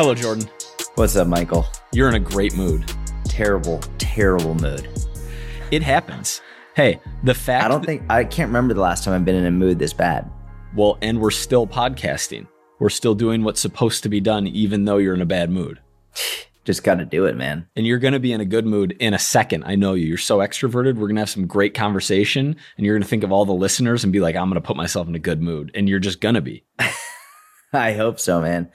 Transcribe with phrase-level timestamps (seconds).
[0.00, 0.48] Hello, Jordan.
[0.94, 1.66] What's up, Michael?
[1.92, 2.90] You're in a great mood.
[3.26, 4.88] Terrible, terrible mood.
[5.70, 6.40] It happens.
[6.74, 9.44] Hey, the fact I don't think I can't remember the last time I've been in
[9.44, 10.30] a mood this bad.
[10.74, 12.46] well, and we're still podcasting.
[12.78, 15.80] We're still doing what's supposed to be done, even though you're in a bad mood.
[16.70, 17.66] Just got to do it, man.
[17.74, 19.64] And you're going to be in a good mood in a second.
[19.64, 20.06] I know you.
[20.06, 20.94] You're so extroverted.
[20.94, 23.52] We're going to have some great conversation, and you're going to think of all the
[23.52, 25.72] listeners and be like, I'm going to put myself in a good mood.
[25.74, 26.62] And you're just going to be.
[27.72, 28.70] I hope so, man.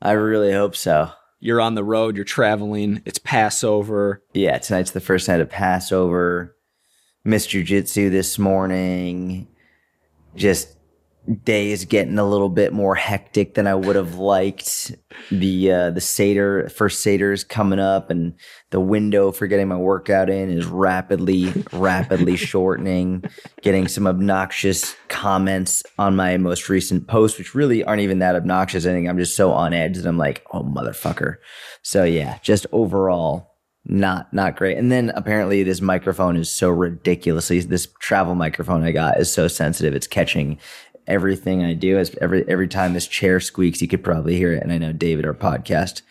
[0.00, 1.10] I really hope so.
[1.40, 4.22] You're on the road, you're traveling, it's Passover.
[4.32, 6.54] Yeah, tonight's the first night of Passover.
[7.24, 9.48] Missed jujitsu this morning.
[10.36, 10.76] Just
[11.42, 14.92] day is getting a little bit more hectic than I would have liked.
[15.30, 18.34] The uh, the Seder first Seder is coming up, and
[18.70, 23.24] the window for getting my workout in is rapidly, rapidly shortening.
[23.62, 28.86] Getting some obnoxious comments on my most recent post, which really aren't even that obnoxious.
[28.86, 31.36] I think I'm just so on edge that I'm like, oh motherfucker.
[31.82, 33.50] So yeah, just overall
[33.86, 34.76] not not great.
[34.76, 39.48] And then apparently this microphone is so ridiculously this travel microphone I got is so
[39.48, 39.94] sensitive.
[39.94, 40.58] It's catching
[41.06, 41.98] everything I do.
[41.98, 44.62] As every every time this chair squeaks, you could probably hear it.
[44.62, 46.02] And I know David, our podcast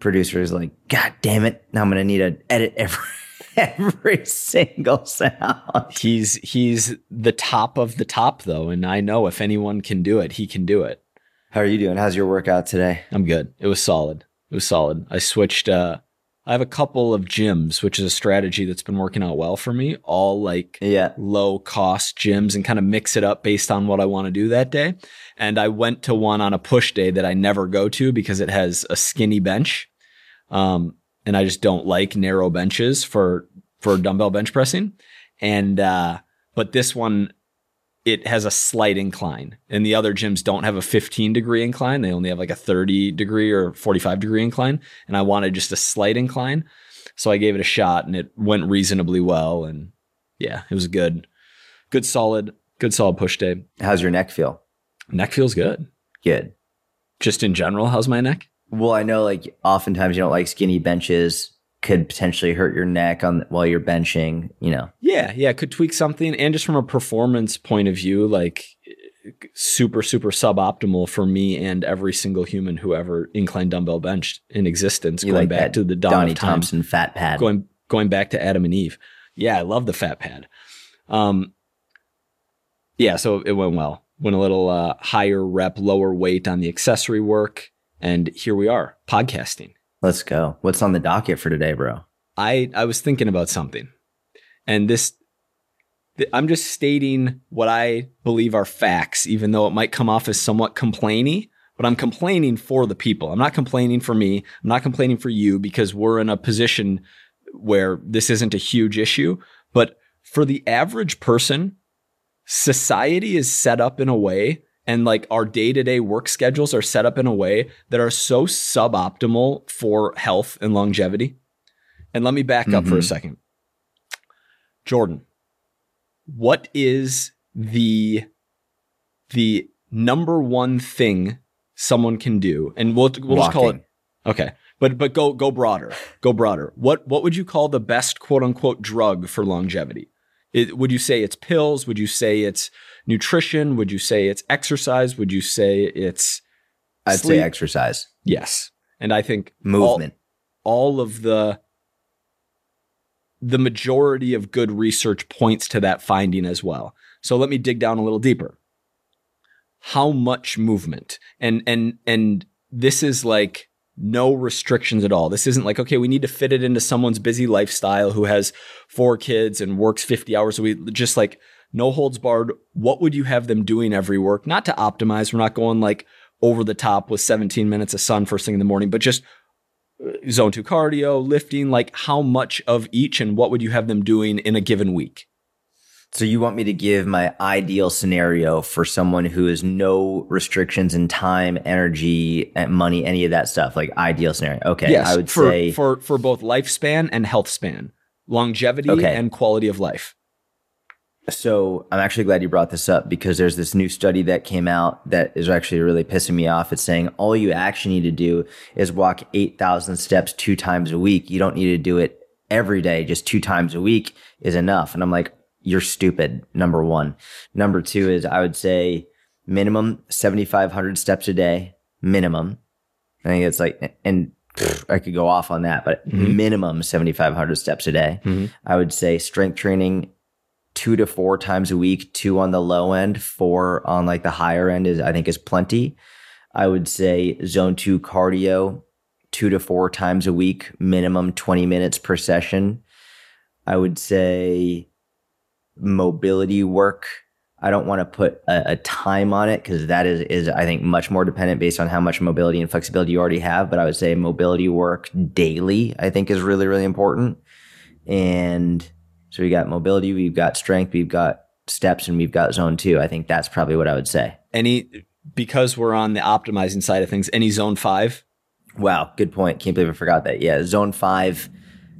[0.00, 1.64] producer, is like, God damn it!
[1.72, 3.04] Now I'm gonna need to edit every
[3.56, 5.92] every single sound.
[5.98, 10.20] He's he's the top of the top though, and I know if anyone can do
[10.20, 11.02] it, he can do it.
[11.50, 11.96] How are you doing?
[11.96, 13.02] How's your workout today?
[13.12, 13.54] I'm good.
[13.58, 14.24] It was solid.
[14.50, 15.06] It was solid.
[15.10, 15.98] I switched uh
[16.46, 19.56] I have a couple of gyms, which is a strategy that's been working out well
[19.56, 21.12] for me, all like Yeah.
[21.16, 24.30] low cost gyms and kind of mix it up based on what I want to
[24.30, 24.94] do that day.
[25.38, 28.40] And I went to one on a push day that I never go to because
[28.40, 29.88] it has a skinny bench.
[30.50, 33.48] Um, and I just don't like narrow benches for
[33.80, 34.92] for dumbbell bench pressing.
[35.40, 36.18] And uh,
[36.54, 37.32] but this one
[38.04, 39.56] it has a slight incline.
[39.68, 42.02] And the other gyms don't have a 15 degree incline.
[42.02, 44.80] They only have like a 30 degree or 45 degree incline.
[45.08, 46.64] And I wanted just a slight incline.
[47.16, 49.64] So I gave it a shot and it went reasonably well.
[49.64, 49.92] And
[50.38, 51.26] yeah, it was good.
[51.90, 53.64] Good solid, good solid push day.
[53.80, 54.60] How's your neck feel?
[55.10, 55.86] Neck feels good.
[56.22, 56.54] Good.
[57.20, 58.48] Just in general, how's my neck?
[58.70, 61.53] Well, I know like oftentimes you don't like skinny benches
[61.84, 64.90] could potentially hurt your neck on while you're benching, you know.
[65.00, 66.34] Yeah, yeah, could tweak something.
[66.34, 68.64] And just from a performance point of view, like
[69.54, 74.66] super, super suboptimal for me and every single human who ever incline dumbbell benched in
[74.66, 76.34] existence, You going like back to the dawn Donnie.
[76.34, 77.38] Thompson fat pad.
[77.38, 78.98] going going back to Adam and Eve.
[79.36, 80.48] Yeah, I love the fat pad.
[81.08, 81.52] Um,
[82.96, 84.04] yeah, so it went well.
[84.18, 88.68] Went a little uh, higher rep, lower weight on the accessory work, and here we
[88.68, 89.74] are podcasting.
[90.04, 90.58] Let's go.
[90.60, 92.00] What's on the docket for today, bro?
[92.36, 93.88] I I was thinking about something,
[94.66, 95.14] and this
[96.18, 100.28] th- I'm just stating what I believe are facts, even though it might come off
[100.28, 101.48] as somewhat complainy.
[101.78, 103.32] But I'm complaining for the people.
[103.32, 104.44] I'm not complaining for me.
[104.62, 107.00] I'm not complaining for you because we're in a position
[107.54, 109.38] where this isn't a huge issue.
[109.72, 111.76] But for the average person,
[112.44, 117.06] society is set up in a way and like our day-to-day work schedules are set
[117.06, 121.36] up in a way that are so suboptimal for health and longevity.
[122.12, 123.04] And let me back up for a Mhm.
[123.04, 123.36] second.
[124.84, 125.22] Jordan,
[126.26, 128.24] what is the
[129.30, 131.38] the number one thing
[131.74, 132.72] someone can do?
[132.76, 133.84] And we'll we'll just call it
[134.26, 134.52] Okay.
[134.80, 135.92] But but go go broader.
[136.20, 136.72] Go broader.
[136.76, 140.08] What what would you call the best quote unquote drug for longevity?
[140.52, 141.86] It, would you say it's pills?
[141.86, 142.70] Would you say it's
[143.06, 143.76] nutrition?
[143.76, 145.16] Would you say it's exercise?
[145.18, 146.40] Would you say it's
[147.06, 147.38] I'd sleep?
[147.38, 148.70] say exercise, yes?
[149.00, 150.14] And I think all- movement.
[150.64, 151.60] all of the
[153.40, 156.94] the majority of good research points to that finding as well.
[157.22, 158.58] So let me dig down a little deeper.
[159.80, 161.18] How much movement?
[161.38, 165.28] And and and this is like no restrictions at all.
[165.28, 168.52] This isn't like okay, we need to fit it into someone's busy lifestyle who has
[168.88, 170.92] four kids and works 50 hours a week.
[170.92, 171.38] Just like
[171.74, 172.52] no holds barred.
[172.72, 174.46] What would you have them doing every work?
[174.46, 175.32] Not to optimize.
[175.32, 176.06] We're not going like
[176.40, 179.22] over the top with 17 minutes of sun first thing in the morning, but just
[180.02, 183.88] uh, zone two cardio, lifting, like how much of each and what would you have
[183.88, 185.26] them doing in a given week?
[186.12, 190.94] So you want me to give my ideal scenario for someone who has no restrictions
[190.94, 193.74] in time, energy, money, any of that stuff?
[193.74, 194.60] Like ideal scenario.
[194.64, 197.90] Okay, I would for, say for for both lifespan and health span,
[198.28, 199.16] longevity Okay.
[199.16, 200.14] and quality of life.
[201.30, 204.68] So I'm actually glad you brought this up because there's this new study that came
[204.68, 206.72] out that is actually really pissing me off.
[206.72, 208.44] It's saying all you actually need to do
[208.76, 211.30] is walk 8,000 steps two times a week.
[211.30, 214.92] You don't need to do it every day, just two times a week is enough.
[214.92, 215.32] And I'm like,
[215.62, 216.44] you're stupid.
[216.52, 217.16] Number one.
[217.54, 219.08] Number two is I would say
[219.46, 222.58] minimum 7,500 steps a day, minimum.
[223.24, 224.32] I think it's like, and
[224.90, 226.34] I could go off on that, but Mhm.
[226.34, 228.20] minimum 7,500 steps a day.
[228.24, 228.50] Mhm.
[228.66, 230.10] I would say strength training
[230.74, 234.30] two to four times a week, two on the low end, four on like the
[234.30, 235.96] higher end is, I think is plenty.
[236.54, 238.82] I would say zone two cardio,
[239.32, 242.82] two to four times a week, minimum 20 minutes per session.
[243.66, 244.88] I would say
[245.76, 247.06] mobility work.
[247.60, 250.64] I don't want to put a, a time on it because that is, is, I
[250.64, 253.70] think, much more dependent based on how much mobility and flexibility you already have.
[253.70, 257.38] But I would say mobility work daily, I think, is really, really important.
[258.06, 258.86] And
[259.34, 263.00] so we got mobility, we've got strength, we've got steps, and we've got zone two.
[263.00, 264.36] I think that's probably what I would say.
[264.52, 264.88] Any
[265.34, 268.22] because we're on the optimizing side of things, any zone five?
[268.78, 269.58] Wow, good point.
[269.58, 270.40] Can't believe I forgot that.
[270.40, 271.48] Yeah, zone five,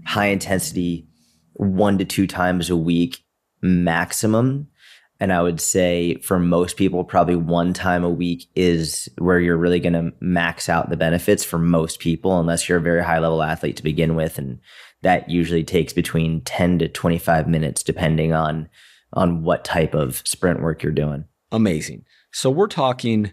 [0.06, 1.08] high intensity,
[1.54, 3.24] one to two times a week
[3.60, 4.68] maximum.
[5.18, 9.56] And I would say for most people, probably one time a week is where you're
[9.56, 13.18] really going to max out the benefits for most people, unless you're a very high
[13.18, 14.38] level athlete to begin with.
[14.38, 14.60] And
[15.04, 18.68] that usually takes between 10 to 25 minutes, depending on
[19.12, 21.24] on what type of sprint work you're doing.
[21.52, 22.04] Amazing.
[22.32, 23.32] So we're talking,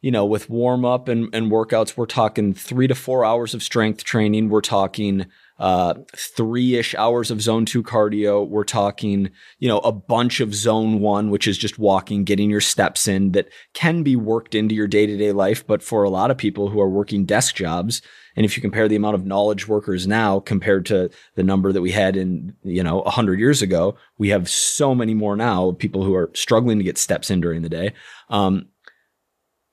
[0.00, 3.62] you know, with warm up and, and workouts, we're talking three to four hours of
[3.62, 4.48] strength training.
[4.48, 5.26] We're talking
[5.60, 8.48] uh, three ish hours of zone two cardio.
[8.48, 9.30] We're talking,
[9.60, 13.32] you know, a bunch of zone one, which is just walking, getting your steps in
[13.32, 15.64] that can be worked into your day to day life.
[15.64, 18.02] But for a lot of people who are working desk jobs,
[18.38, 21.82] and if you compare the amount of knowledge workers now compared to the number that
[21.82, 26.04] we had in, you know, 100 years ago, we have so many more now people
[26.04, 27.92] who are struggling to get steps in during the day.
[28.28, 28.68] Um,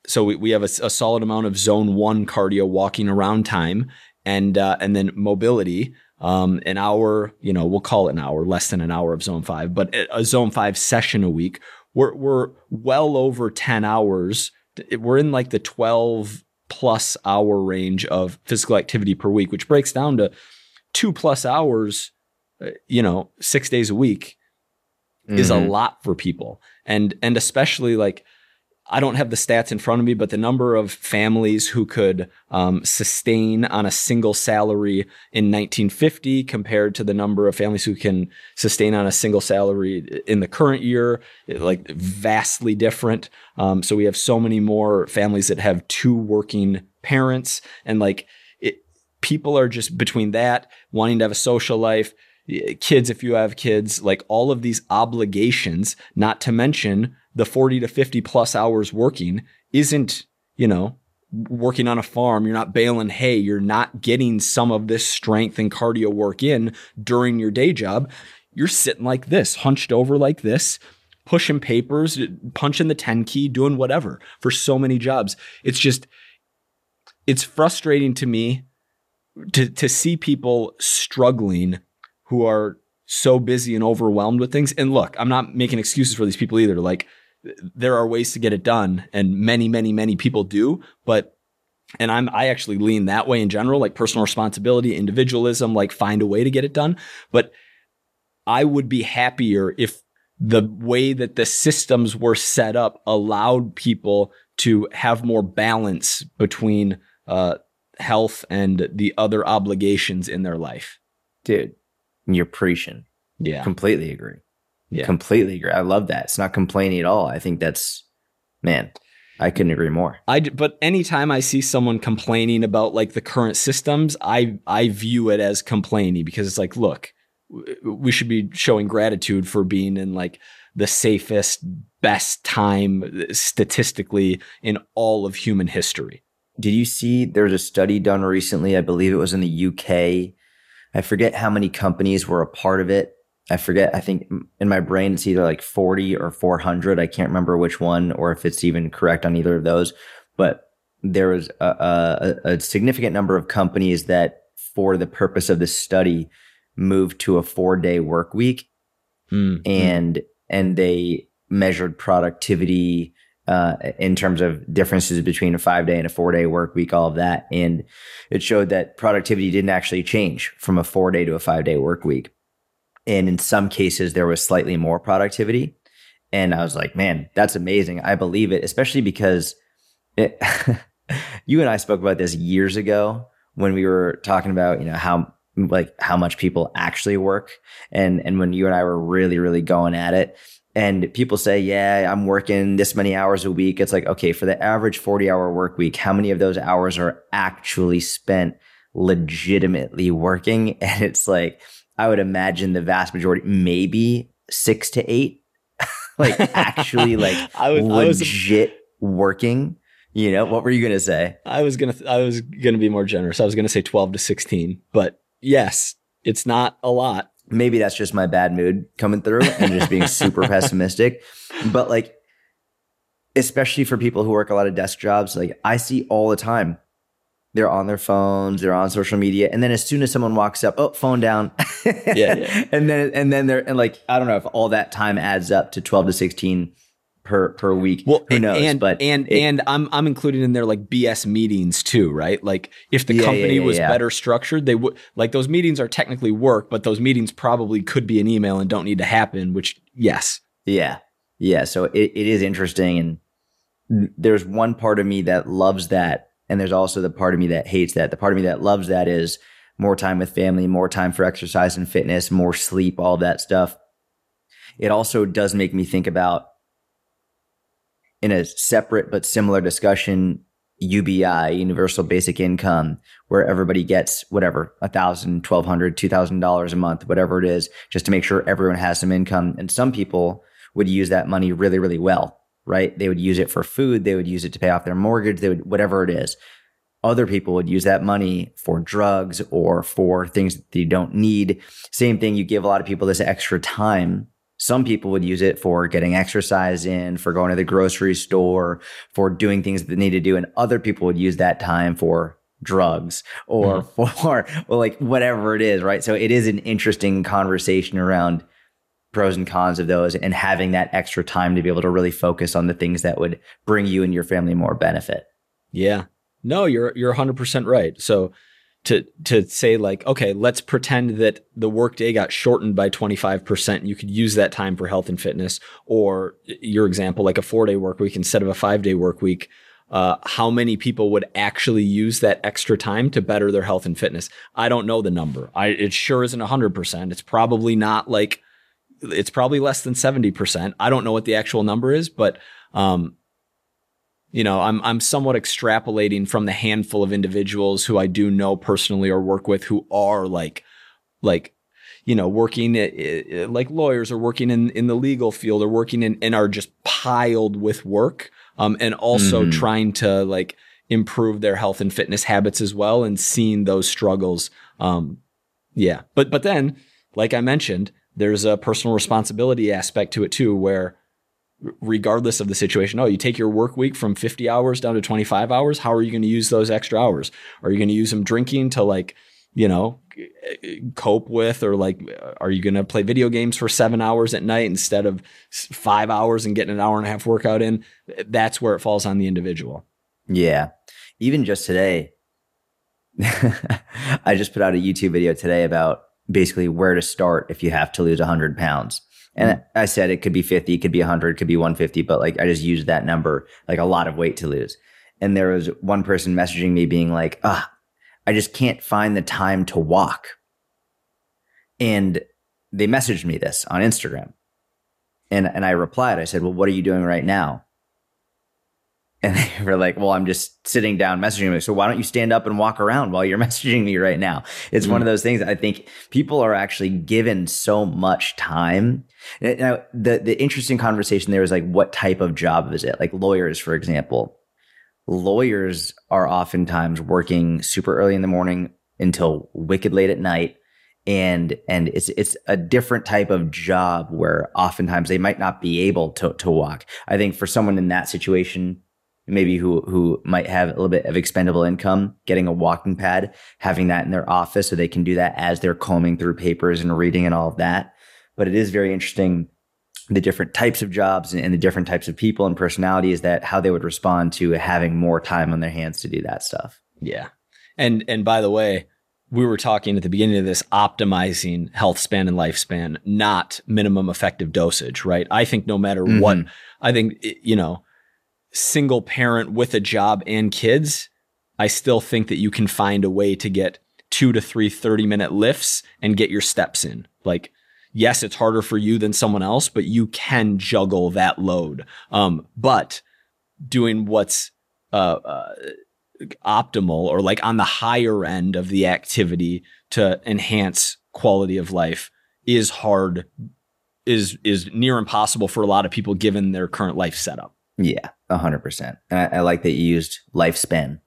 [0.08, 3.92] so we, we have a, a solid amount of zone one cardio walking around time
[4.26, 8.46] and uh, and then mobility um, an hour you know we'll call it an hour
[8.46, 11.60] less than an hour of zone five but a a zone five session a week
[11.94, 14.52] we're, we're well over 10 hours
[14.98, 19.92] we're in like the 12 plus hour range of physical activity per week which breaks
[19.92, 20.32] down to
[20.94, 22.12] two plus hours
[22.62, 24.38] uh, you know six days a week
[25.28, 25.70] is a Mhm.
[25.70, 28.24] lot for people and and especially like
[28.88, 31.88] I don't have the stats in front of me, but the number of families who
[31.88, 35.02] could um, sustain on a single salary
[35.32, 40.22] in 1950 compared to the number of families who can sustain on a single salary
[40.28, 43.30] in the current year, like vastly different.
[43.58, 48.28] Um, so we have so many more families that have two working parents, and like
[48.60, 48.86] it,
[49.22, 52.14] people are just between that wanting to have a social life,
[52.50, 57.46] Eh, kids if you have kids, like all of these obligations, not to mention the
[57.46, 60.26] 40 to 50 plus hours working isn't,
[60.56, 60.98] you know,
[61.50, 65.60] working on a farm, you're not baling hay, you're not getting some of this strength
[65.60, 68.10] and cardio work in during your day job.
[68.54, 70.80] You're sitting like this, hunched over like this,
[71.26, 75.36] pushing papers, eh, punching the 10 key, doing whatever for so many jobs.
[75.64, 76.08] It's just,
[77.28, 78.66] it's frustrating to me
[79.54, 81.80] to, to see people struggling
[82.26, 84.74] who are so busy and overwhelmed with things.
[84.74, 86.80] And look, I'm not making excuses for these people either.
[86.80, 87.08] Like,
[87.76, 90.82] there are ways to get it done, and many, many, many people do.
[91.06, 91.38] But,
[92.00, 96.22] and I'm, I actually lean that way in general, like personal responsibility, individualism, like find
[96.22, 96.98] a way to get it done.
[97.32, 97.52] But
[98.48, 100.02] I would be happier if
[100.40, 106.98] the way that the systems were set up allowed people to have more balance between
[107.28, 107.56] uh,
[108.00, 111.00] health and the other obligations in their life.
[111.44, 111.76] Dude,
[112.28, 113.06] you're preaching.
[113.40, 113.64] Yeah.
[113.64, 114.38] Completely agree.
[114.90, 115.06] Yeah.
[115.06, 115.72] Completely agree.
[115.72, 116.26] I love that.
[116.26, 117.28] It's not complaining at all.
[117.28, 118.04] I think that's,
[118.64, 118.92] man,
[119.40, 120.18] I couldn't agree more.
[120.28, 125.30] I but anytime I see someone complaining about like the current systems, I I view
[125.30, 127.14] it as complaining because it's like, look,
[127.84, 130.40] we should be showing gratitude for being in like
[130.76, 131.66] the safest,
[132.02, 136.24] best time uh, statistically in all of human history.
[136.60, 138.78] Did you see there was a study done recently?
[138.78, 140.34] I believe it was in the UK.
[140.96, 143.14] I forget how many companies were a part of it.
[143.52, 143.94] I forget.
[143.94, 144.28] I think
[144.60, 147.00] in my brain it's either like 40 or 400.
[147.00, 149.94] I can't remember which one or if it's even correct on either of those.
[150.36, 150.62] But
[151.04, 154.42] there was a, a, a significant number of companies that,
[154.74, 156.30] for the purpose of this study,
[156.76, 158.68] moved to a four day work week
[159.32, 163.14] Mm, and and they measured productivity
[163.48, 166.94] uh, in terms of differences between a five day and a four day work week,
[166.94, 167.84] all of that, and
[168.30, 171.78] it showed that productivity didn't actually change from a four day to a five day
[171.78, 172.32] work week,
[173.06, 175.78] and in some cases there was slightly more productivity,
[176.32, 178.02] and I was like, man, that's amazing.
[178.02, 179.56] I believe it, especially because
[180.18, 180.42] it,
[181.46, 184.96] you and I spoke about this years ago when we were talking about you know
[184.96, 187.52] how like how much people actually work.
[187.92, 190.38] And and when you and I were really, really going at it,
[190.76, 193.80] and people say, Yeah, I'm working this many hours a week.
[193.80, 196.98] It's like, okay, for the average 40 hour work week, how many of those hours
[196.98, 198.56] are actually spent
[198.94, 200.78] legitimately working?
[200.82, 201.62] And it's like,
[201.98, 205.44] I would imagine the vast majority, maybe six to eight,
[206.18, 209.78] like actually like I was, I was legit working.
[210.12, 211.38] You know, what were you gonna say?
[211.46, 213.40] I was gonna I was gonna be more generous.
[213.40, 217.32] I was gonna say twelve to sixteen, but yes, it's not a lot.
[217.50, 221.22] Maybe that's just my bad mood coming through and just being super pessimistic.
[221.72, 222.16] But like,
[223.36, 226.36] especially for people who work a lot of desk jobs, like I see all the
[226.36, 226.78] time.
[227.54, 230.62] They're on their phones, they're on social media, and then as soon as someone walks
[230.62, 231.52] up, oh, phone down.
[231.86, 232.66] yeah, yeah.
[232.74, 235.52] And then and then they're and like I don't know if all that time adds
[235.52, 236.74] up to twelve to sixteen
[237.26, 238.04] per per week.
[238.06, 238.62] Well, who knows?
[238.64, 242.42] And but and it- and I'm I'm including in there like BS meetings too, right?
[242.44, 243.90] Like if the Yeah, company yeah, was yeah.
[243.90, 248.08] better structured, they would like those meetings are technically work, but those meetings probably could
[248.08, 249.54] be an email and don't need to happen.
[249.54, 251.00] Which yes, Yeah.
[251.38, 251.66] Yeah.
[251.66, 253.20] So it, it is interesting.
[253.90, 256.30] And there's one part of me that loves that.
[256.48, 258.12] And there's also the part of me that hates that.
[258.12, 259.38] The part of me that loves that is
[259.78, 263.78] more time with family, more time for exercise and fitness, more sleep, all that stuff.
[264.78, 266.46] It also does make me think about
[268.26, 270.44] in a separate but similar discussion,
[270.80, 276.74] UBI, universal basic income, where everybody gets whatever, a thousand, twelve hundred, two thousand dollars
[276.74, 279.56] a month, whatever it is, just to make sure everyone has some income.
[279.60, 282.98] And some people would use that money really, really well, right?
[282.98, 285.40] They would use it for food, they would use it to pay off their mortgage,
[285.40, 286.36] they would whatever it is.
[287.04, 291.62] Other people would use that money for drugs or for things that they don't need.
[291.92, 295.42] Same thing, you give a lot of people this extra time some people would use
[295.42, 298.80] it for getting exercise in, for going to the grocery store,
[299.14, 300.38] for doing things that they need to do.
[300.38, 304.06] And other people would use that time for drugs or mm-hmm.
[304.22, 306.04] for, or like whatever it is, right?
[306.04, 308.44] So it is an interesting conversation around
[309.12, 312.12] pros and cons of those and having that extra time to be able to really
[312.12, 315.26] focus on the things that would bring you and your family more benefit.
[315.72, 316.06] yeah,
[316.44, 318.00] no, you're you're 100 percent right.
[318.00, 318.32] So
[318.86, 323.86] to to say like, okay, let's pretend that the workday got shortened by 25 percent.
[323.86, 327.66] You could use that time for health and fitness, or your example, like a four
[327.66, 329.50] day work week instead of a five day work week.
[329.92, 333.98] Uh, how many people would actually use that extra time to better their health and
[333.98, 334.30] fitness?
[334.56, 335.52] I don't know the number.
[335.54, 337.12] I it sure isn't 100 percent.
[337.12, 338.42] It's probably not like
[339.02, 340.76] it's probably less than 70 percent.
[340.80, 342.38] I don't know what the actual number is, but
[342.74, 343.16] um,
[344.32, 348.56] you know, I'm I'm somewhat extrapolating from the handful of individuals who I do know
[348.56, 350.64] personally or work with who are like
[351.22, 351.54] like
[352.04, 355.68] you know working at, at- like lawyers or working in in the legal field or
[355.70, 359.52] working in and are just piled with work um and also Mhm.
[359.52, 360.56] trying to like
[360.90, 365.18] improve their health and fitness habits as well and seeing those struggles um
[365.74, 366.76] yeah but but then
[367.16, 370.98] like I mentioned there's a personal responsibility aspect to it too where
[371.62, 373.00] regardless of the situation.
[373.00, 375.80] Oh, you take your work week from 50 hours down to 25 hours.
[375.80, 377.32] How are you going to use those extra hours?
[377.64, 379.16] Are you going to use them drinking to like,
[379.54, 380.02] you know,
[380.96, 382.02] cope with, or like,
[382.42, 386.10] are you going to play video games for seven hours at night instead of five
[386.10, 387.84] hours and getting an hour and a half workout in?
[388.28, 389.86] That's where it falls on the individual.
[390.28, 390.72] Yeah.
[391.20, 392.12] Even just today,
[394.26, 397.72] I just put out a YouTube video today about basically where to start if you
[397.72, 399.02] have to lose 100 pounds.
[399.36, 402.02] And I said it could be 50, it could be 100, it could be 150,
[402.04, 404.78] but like I just used that number, like a lot of weight to lose.
[405.20, 407.70] And there was one person messaging me being like, ah,
[408.26, 410.28] I just can't find the time to walk.
[411.80, 412.22] And
[412.72, 414.34] they messaged me this on Instagram.
[415.30, 417.65] And, and I replied, I said, well, what are you doing right now?
[419.26, 421.60] And they were like, well, I'm just sitting down messaging me.
[421.60, 424.44] So why don't you stand up and walk around while you're messaging me right now?
[424.72, 425.12] It's one of mm.
[425.12, 429.06] those things I think people are actually given so much time.
[429.42, 433.00] Now, the, the interesting conversation there is like, what type of job is it?
[433.00, 434.38] Like lawyers, for example.
[435.08, 440.58] Lawyers are oftentimes working super early in the morning until wicked late at night.
[441.08, 445.82] And and it's it's a different type of job where oftentimes they might not be
[445.82, 446.88] able to to walk.
[447.08, 448.82] I think for someone in that situation,
[449.28, 453.34] maybe who who might have a little bit of expendable income, getting a walking pad,
[453.60, 456.82] having that in their office so they can do that as they're combing through papers
[456.82, 457.94] and reading and all of that.
[458.36, 459.48] But it is very interesting
[460.10, 463.60] the different types of jobs and the different types of people and personalities that how
[463.60, 466.80] they would respond to having more time on their hands to do that stuff.
[467.02, 467.30] Yeah.
[467.78, 468.86] And and by the way,
[469.32, 474.10] we were talking at the beginning of this optimizing health span and lifespan, not minimum
[474.10, 475.26] effective dosage, right?
[475.32, 476.50] I think no matter what, Mhm.
[476.82, 477.84] I think you know,
[478.56, 481.10] single parent with a job and kids,
[481.60, 485.06] I still think that you can find a way to get two to three 30
[485.06, 487.08] minute lifts and get your steps in.
[487.24, 487.52] Like,
[487.92, 491.86] yes, it's harder for you than someone else, but you can juggle that load.
[492.12, 493.02] Um, but
[493.68, 494.52] doing what's
[494.94, 495.56] uh, uh,
[496.46, 502.12] optimal or like on the higher end of the activity to enhance quality of life
[502.46, 503.26] is hard
[504.06, 508.10] is is near impossible for a lot of people given their current life setup Yeah,
[508.32, 508.98] hundred percent.
[509.10, 511.00] And I, I like that you used lifespan,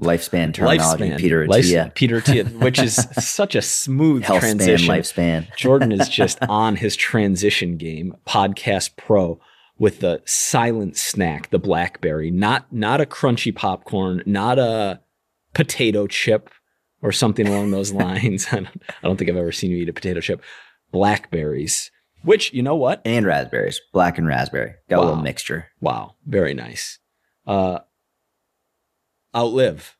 [0.00, 1.16] lifespan terminology.
[1.16, 4.88] Peter Life- Attia, Peter Attia, which is such a smooth health span, transition.
[4.94, 5.56] lifespan.
[5.56, 9.38] Jordan is just on his transition game, Podcast Pro,
[9.78, 15.00] with the silent snack, the BlackBerry, not not a crunchy popcorn, not a
[15.54, 16.50] potato chip
[17.02, 18.46] or something along those lines.
[18.50, 20.42] I don't, I don't think I've ever seen you eat a potato chip.
[20.92, 21.90] Blackberries,
[22.26, 23.00] which you know what?
[23.04, 24.74] And raspberries, black and raspberry.
[24.90, 25.68] Got a little mixture.
[25.80, 26.98] Wow, very nice.
[27.46, 27.78] Uh,
[29.34, 29.96] outlive.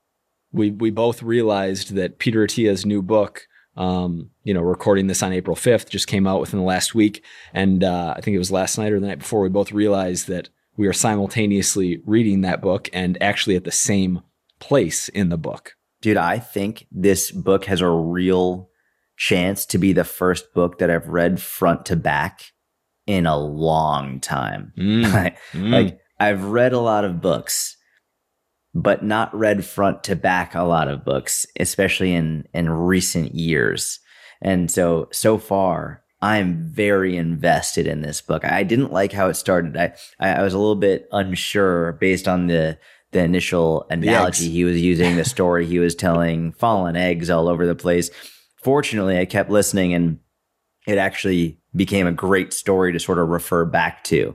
[0.53, 5.33] We we both realized that Peter Attia's new book, um, you know, recording this on
[5.33, 8.53] April fifth, just came out within the last week, and uh, I think it was
[8.53, 9.41] last night or the night before.
[9.41, 14.23] We both realized that we are simultaneously reading that book and actually at the same
[14.59, 15.77] place in the book.
[16.01, 18.69] Dude, I think this book has a real
[19.17, 22.53] chance to be the first book that I've read front to back
[23.07, 24.73] in a long time.
[24.77, 25.71] Mm, mm.
[25.71, 27.77] like I've read a lot of books,
[28.75, 34.01] but not read front to back a lot of books, especially in in recent years.
[34.43, 38.45] And so so far, I'm very invested in this book.
[38.45, 39.77] I didn't like how it started.
[39.77, 42.79] I I, was a little bit unsure based on the
[43.13, 44.53] the initial analogy eggs.
[44.53, 48.11] he was using, the story he was telling, fallen eggs all over the place.
[48.67, 50.19] Fortunately, I kept listening and
[50.89, 54.35] it actually became a great story to sort of refer back to.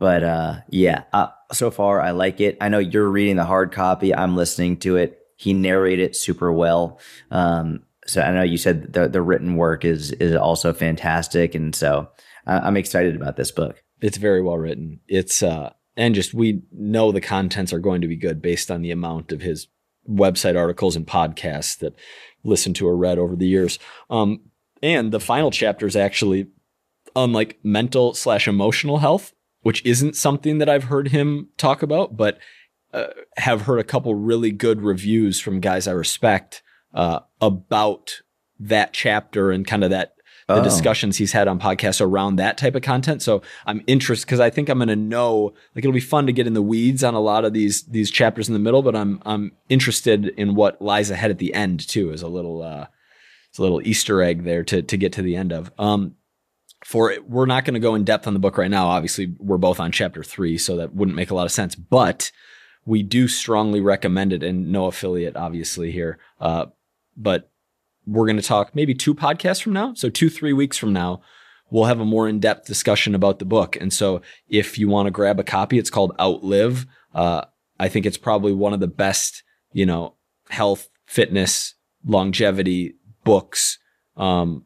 [0.00, 2.56] But uh, yeah, uh, so far I like it.
[2.60, 4.12] I know you're reading the hard copy.
[4.12, 5.20] I'm listening to it.
[5.36, 6.98] He narrated it super well.
[7.30, 11.72] Um, so I know you said the the written work is is also fantastic, and
[11.72, 12.08] so
[12.48, 13.84] I'm excited about this book.
[14.00, 14.98] it's very well written.
[15.06, 18.82] It's uh and just we know the contents are going to be good based on
[18.82, 19.68] the amount of his
[20.08, 21.94] website articles and podcasts that
[22.44, 23.78] listened to or read over the years.
[24.08, 24.40] Um
[24.82, 26.46] and the final chapter is actually
[27.14, 32.16] on like mental slash emotional health, which isn't something that I've heard him talk about,
[32.16, 32.38] but
[32.92, 36.62] uh, have heard a couple really good reviews from guys I respect
[36.94, 38.20] uh, about
[38.58, 40.14] that chapter and kind of that
[40.54, 40.64] the Oh.
[40.64, 43.22] discussions he's had on podcasts around that type of content.
[43.22, 45.54] So I'm interested because I think I'm going to know.
[45.74, 48.10] Like it'll be fun to get in the weeds on a lot of these these
[48.10, 51.86] chapters in the middle, but I'm I'm interested in what lies ahead at the end
[51.86, 52.12] too.
[52.12, 52.86] As a little uh,
[53.48, 55.70] it's a little Easter egg there to to get to the end of.
[55.78, 56.14] Um,
[56.84, 58.86] for it, we're not going to go in depth on the book right now.
[58.88, 61.74] Obviously, we're both on chapter three, so that wouldn't make a lot of sense.
[61.74, 62.32] But
[62.86, 66.18] we do strongly recommend it, and no affiliate, obviously here.
[66.40, 66.66] Uh,
[67.18, 67.49] but
[68.10, 69.94] we're going to talk maybe two podcasts from now.
[69.94, 71.20] So two, three weeks from now,
[71.70, 73.76] we'll have a more in-depth discussion about the book.
[73.80, 76.86] And so if you want to grab a copy, it's called Outlive.
[77.14, 77.42] Uh,
[77.78, 79.42] I think it's probably one of the best,
[79.72, 80.14] you know,
[80.48, 82.94] health, fitness, longevity
[83.24, 83.78] books
[84.16, 84.64] um,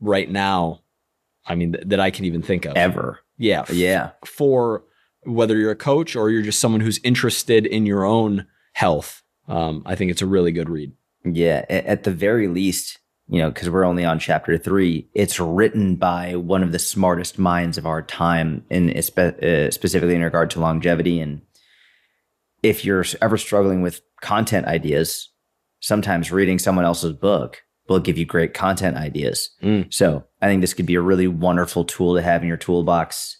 [0.00, 0.80] right now.
[1.46, 2.76] I mean, th- that I can even think of.
[2.76, 3.60] Ever, Yeah.
[3.60, 4.84] f- yeah, For
[5.22, 9.82] whether you're a coach or you're just someone who's interested in your own health, um,
[9.86, 10.92] I think it's a really good read.
[11.36, 11.64] Yeah.
[11.68, 16.34] At the very least, you know, because we're only on chapter three, it's written by
[16.34, 20.60] one of the smartest minds of our time, in espe- uh, specifically in regard to
[20.60, 21.20] longevity.
[21.20, 21.42] And
[22.62, 25.30] if you're ever struggling with content ideas,
[25.80, 29.50] sometimes reading someone else's book will give you great content ideas.
[29.62, 29.92] Mm.
[29.92, 33.36] So I think this could be a really wonderful tool to have in your toolbox.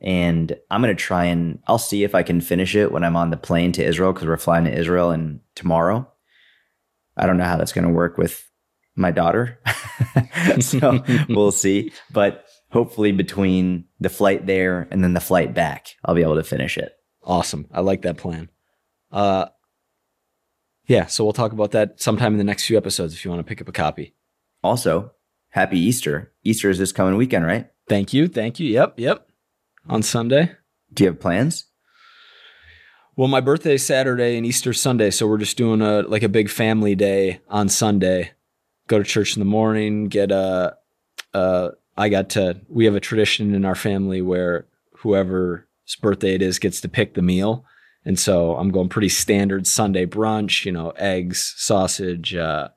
[0.00, 3.16] And I'm going to try and I'll see if I can finish it when I'm
[3.16, 6.10] on the plane to Israel because we're flying to Israel and tomorrow.
[7.18, 8.48] I don't know how that's going to work with
[8.96, 9.58] my daughter.
[10.60, 11.92] so we'll see.
[12.10, 16.44] But hopefully, between the flight there and then the flight back, I'll be able to
[16.44, 16.92] finish it.
[17.22, 17.66] Awesome.
[17.72, 18.50] I like that plan.
[19.10, 19.46] Uh,
[20.86, 23.40] yeah, so we'll talk about that sometime in the next few episodes if you want
[23.40, 24.14] to pick up a copy.
[24.62, 25.12] Also,
[25.50, 26.32] happy Easter.
[26.44, 27.68] Easter is this coming weekend, right?
[27.88, 28.28] Thank you.
[28.28, 28.68] Thank you.
[28.68, 28.94] Yep.
[28.96, 29.28] Yep.
[29.88, 30.52] On Sunday.
[30.92, 31.66] Do you have plans?
[33.18, 36.28] Well, my birthday is Saturday and Easter Sunday, so we're just doing a like a
[36.28, 38.30] big family day on Sunday.
[38.86, 40.76] Go to church in the morning, get a
[41.34, 44.66] uh I got to we have a tradition in our family where
[44.98, 45.64] whoever's
[46.00, 47.64] birthday it is gets to pick the meal.
[48.04, 52.68] And so I'm going pretty standard Sunday brunch, you know, eggs, sausage, uh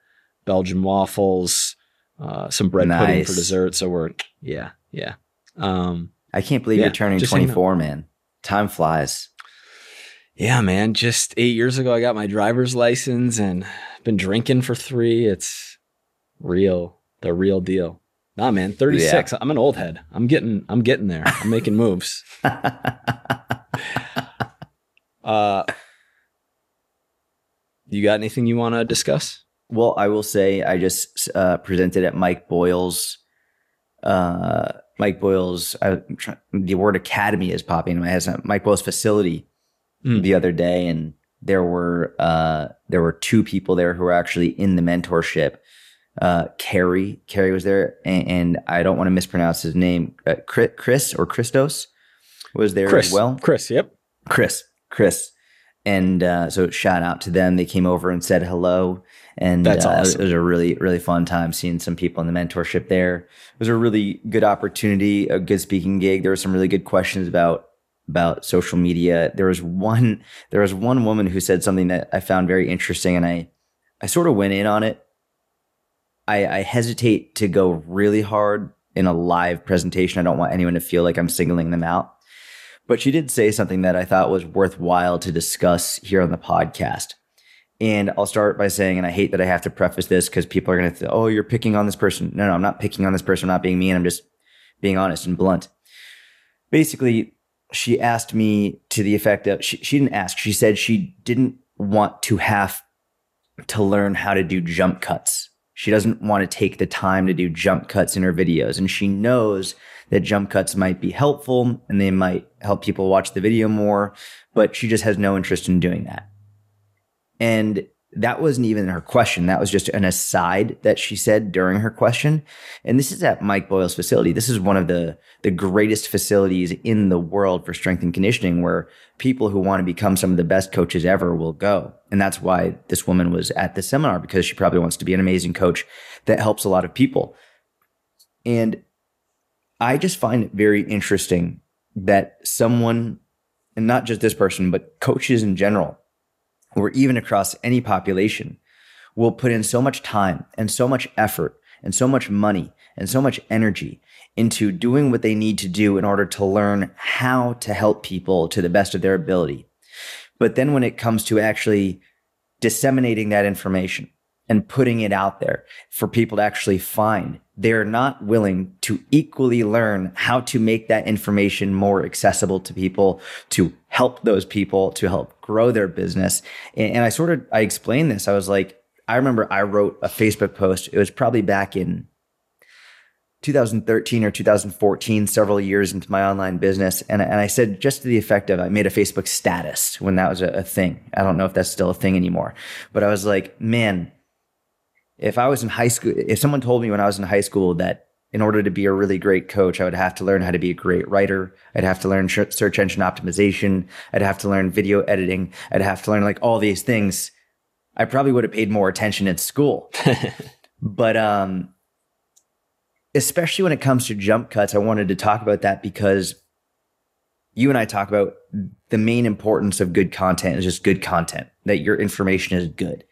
[0.45, 1.75] Belgian waffles,
[2.19, 3.75] uh some bread pudding for dessert.
[3.75, 4.09] So we're
[4.41, 5.13] yeah, yeah.
[5.55, 7.53] Um I can't believe Yeah, you're turning just hang out.
[7.53, 8.05] 24, man.
[8.41, 9.29] Time flies.
[10.35, 10.93] Yeah, man.
[10.93, 13.65] Just eight years ago, I got my driver's license and
[14.03, 15.27] been drinking for three.
[15.27, 15.77] It's
[16.39, 18.01] real, the real deal.
[18.37, 19.33] Nah, man, 36.
[19.39, 19.99] I'm an old head.
[20.11, 21.23] I'm getting I'm getting there.
[21.25, 22.23] I'm making moves.
[25.23, 25.63] Uh
[27.91, 29.43] you got anything you want to discuss?
[29.69, 33.19] Well, I will say I just uh, presented at Mike Boyle's.
[34.01, 35.75] Uh, Mike Boyle's.
[35.81, 38.25] I'm trying, the word academy is popping in my head.
[38.45, 39.45] Mike Boyle's facility
[40.05, 40.21] Mm.
[40.21, 44.47] the other day, and there were uh, there were two people there who were actually
[44.47, 45.57] in the mentorship.
[46.21, 50.15] Uh, Carrie, Carrie was there, and, and I don't want to mispronounce his name.
[50.25, 51.87] Uh, Chris, or Christos
[52.53, 53.07] was there Chris.
[53.07, 53.37] as well.
[53.41, 53.95] Chris, yep.
[54.27, 55.31] Chris, Chris.
[55.83, 57.55] And uh, so shout out to them.
[57.55, 59.03] They came over and said hello.
[59.37, 60.21] And That's uh, awesome.
[60.21, 63.17] it was a really, really fun time seeing some people in the mentorship there.
[63.17, 66.21] It was a really good opportunity, a good speaking gig.
[66.21, 67.70] There were some really good questions about
[68.07, 69.31] about social media.
[69.35, 73.15] There was one there was one woman who said something that I found very interesting
[73.15, 73.49] and I
[74.01, 75.03] I sort of went in on it.
[76.27, 80.19] I, I hesitate to go really hard in a live presentation.
[80.19, 82.13] I don't want anyone to feel like I'm singling them out.
[82.87, 86.37] But she did say something that I thought was worthwhile to discuss here on the
[86.37, 87.13] podcast.
[87.79, 90.45] And I'll start by saying, and I hate that I have to preface this because
[90.45, 92.31] people are going to think, oh, you're picking on this person.
[92.35, 93.49] No, no, I'm not picking on this person.
[93.49, 93.95] I'm not being mean.
[93.95, 94.23] I'm just
[94.81, 95.69] being honest and blunt.
[96.69, 97.33] Basically,
[97.71, 100.37] she asked me to the effect of, she, she didn't ask.
[100.37, 102.81] She said she didn't want to have
[103.67, 105.49] to learn how to do jump cuts.
[105.73, 108.77] She doesn't want to take the time to do jump cuts in her videos.
[108.77, 109.75] And she knows
[110.09, 114.13] that jump cuts might be helpful and they might help people watch the video more,
[114.53, 116.29] but she just has no interest in doing that.
[117.39, 119.45] And that wasn't even her question.
[119.45, 122.43] That was just an aside that she said during her question.
[122.83, 124.33] And this is at Mike Boyle's facility.
[124.33, 128.61] This is one of the, the greatest facilities in the world for strength and conditioning
[128.61, 131.93] where people who want to become some of the best coaches ever will go.
[132.11, 135.13] And that's why this woman was at the seminar because she probably wants to be
[135.13, 135.85] an amazing coach
[136.25, 137.35] that helps a lot of people.
[138.45, 138.83] And
[139.79, 141.61] I just find it very interesting
[141.95, 143.19] that someone,
[143.77, 145.97] and not just this person, but coaches in general,
[146.75, 148.57] or even across any population,
[149.15, 153.09] will put in so much time and so much effort and so much money and
[153.09, 154.01] so much energy
[154.35, 158.47] into doing what they need to do in order to learn how to help people
[158.47, 159.67] to the best of their ability.
[160.39, 162.01] But then when it comes to actually
[162.61, 164.09] disseminating that information
[164.47, 169.63] and putting it out there for people to actually find, they're not willing to equally
[169.63, 175.07] learn how to make that information more accessible to people, to help those people, to
[175.07, 176.41] help grow their business.
[176.75, 178.27] And, and I sort of, I explained this.
[178.27, 180.89] I was like, I remember I wrote a Facebook post.
[180.91, 182.07] It was probably back in
[183.43, 187.01] 2013 or 2014, several years into my online business.
[187.03, 190.15] And, and I said, just to the effect of, I made a Facebook status when
[190.15, 191.11] that was a, a thing.
[191.15, 192.55] I don't know if that's still a thing anymore,
[192.93, 194.11] but I was like, man,
[195.21, 197.41] if I was in high school, if someone told me when I was in high
[197.41, 200.41] school that in order to be a really great coach, I would have to learn
[200.41, 201.53] how to be a great writer.
[201.75, 203.87] I'd have to learn sh- search engine optimization.
[204.13, 205.53] I'd have to learn video editing.
[205.71, 207.31] I'd have to learn like all these things.
[207.95, 209.91] I probably would have paid more attention in school.
[210.81, 211.73] but um,
[213.13, 216.35] especially when it comes to jump cuts, I wanted to talk about that because
[217.53, 218.33] you and I talk about
[218.89, 223.03] the main importance of good content is just good content, that your information is good.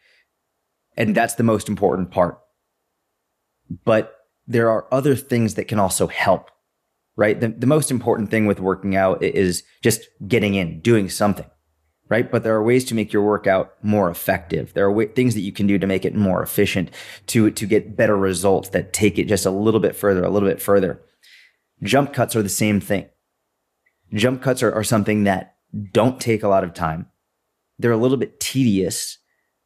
[0.96, 2.38] And that's the most important part.
[3.84, 6.50] But there are other things that can also help,
[7.16, 7.38] right?
[7.38, 11.46] The, the most important thing with working out is just getting in, doing something,
[12.08, 12.28] right?
[12.28, 14.74] But there are ways to make your workout more effective.
[14.74, 16.90] There are wa- things that you can do to make it more efficient,
[17.28, 20.48] to, to get better results that take it just a little bit further, a little
[20.48, 21.00] bit further.
[21.82, 23.08] Jump cuts are the same thing.
[24.12, 25.54] Jump cuts are, are something that
[25.92, 27.06] don't take a lot of time.
[27.78, 29.18] They're a little bit tedious,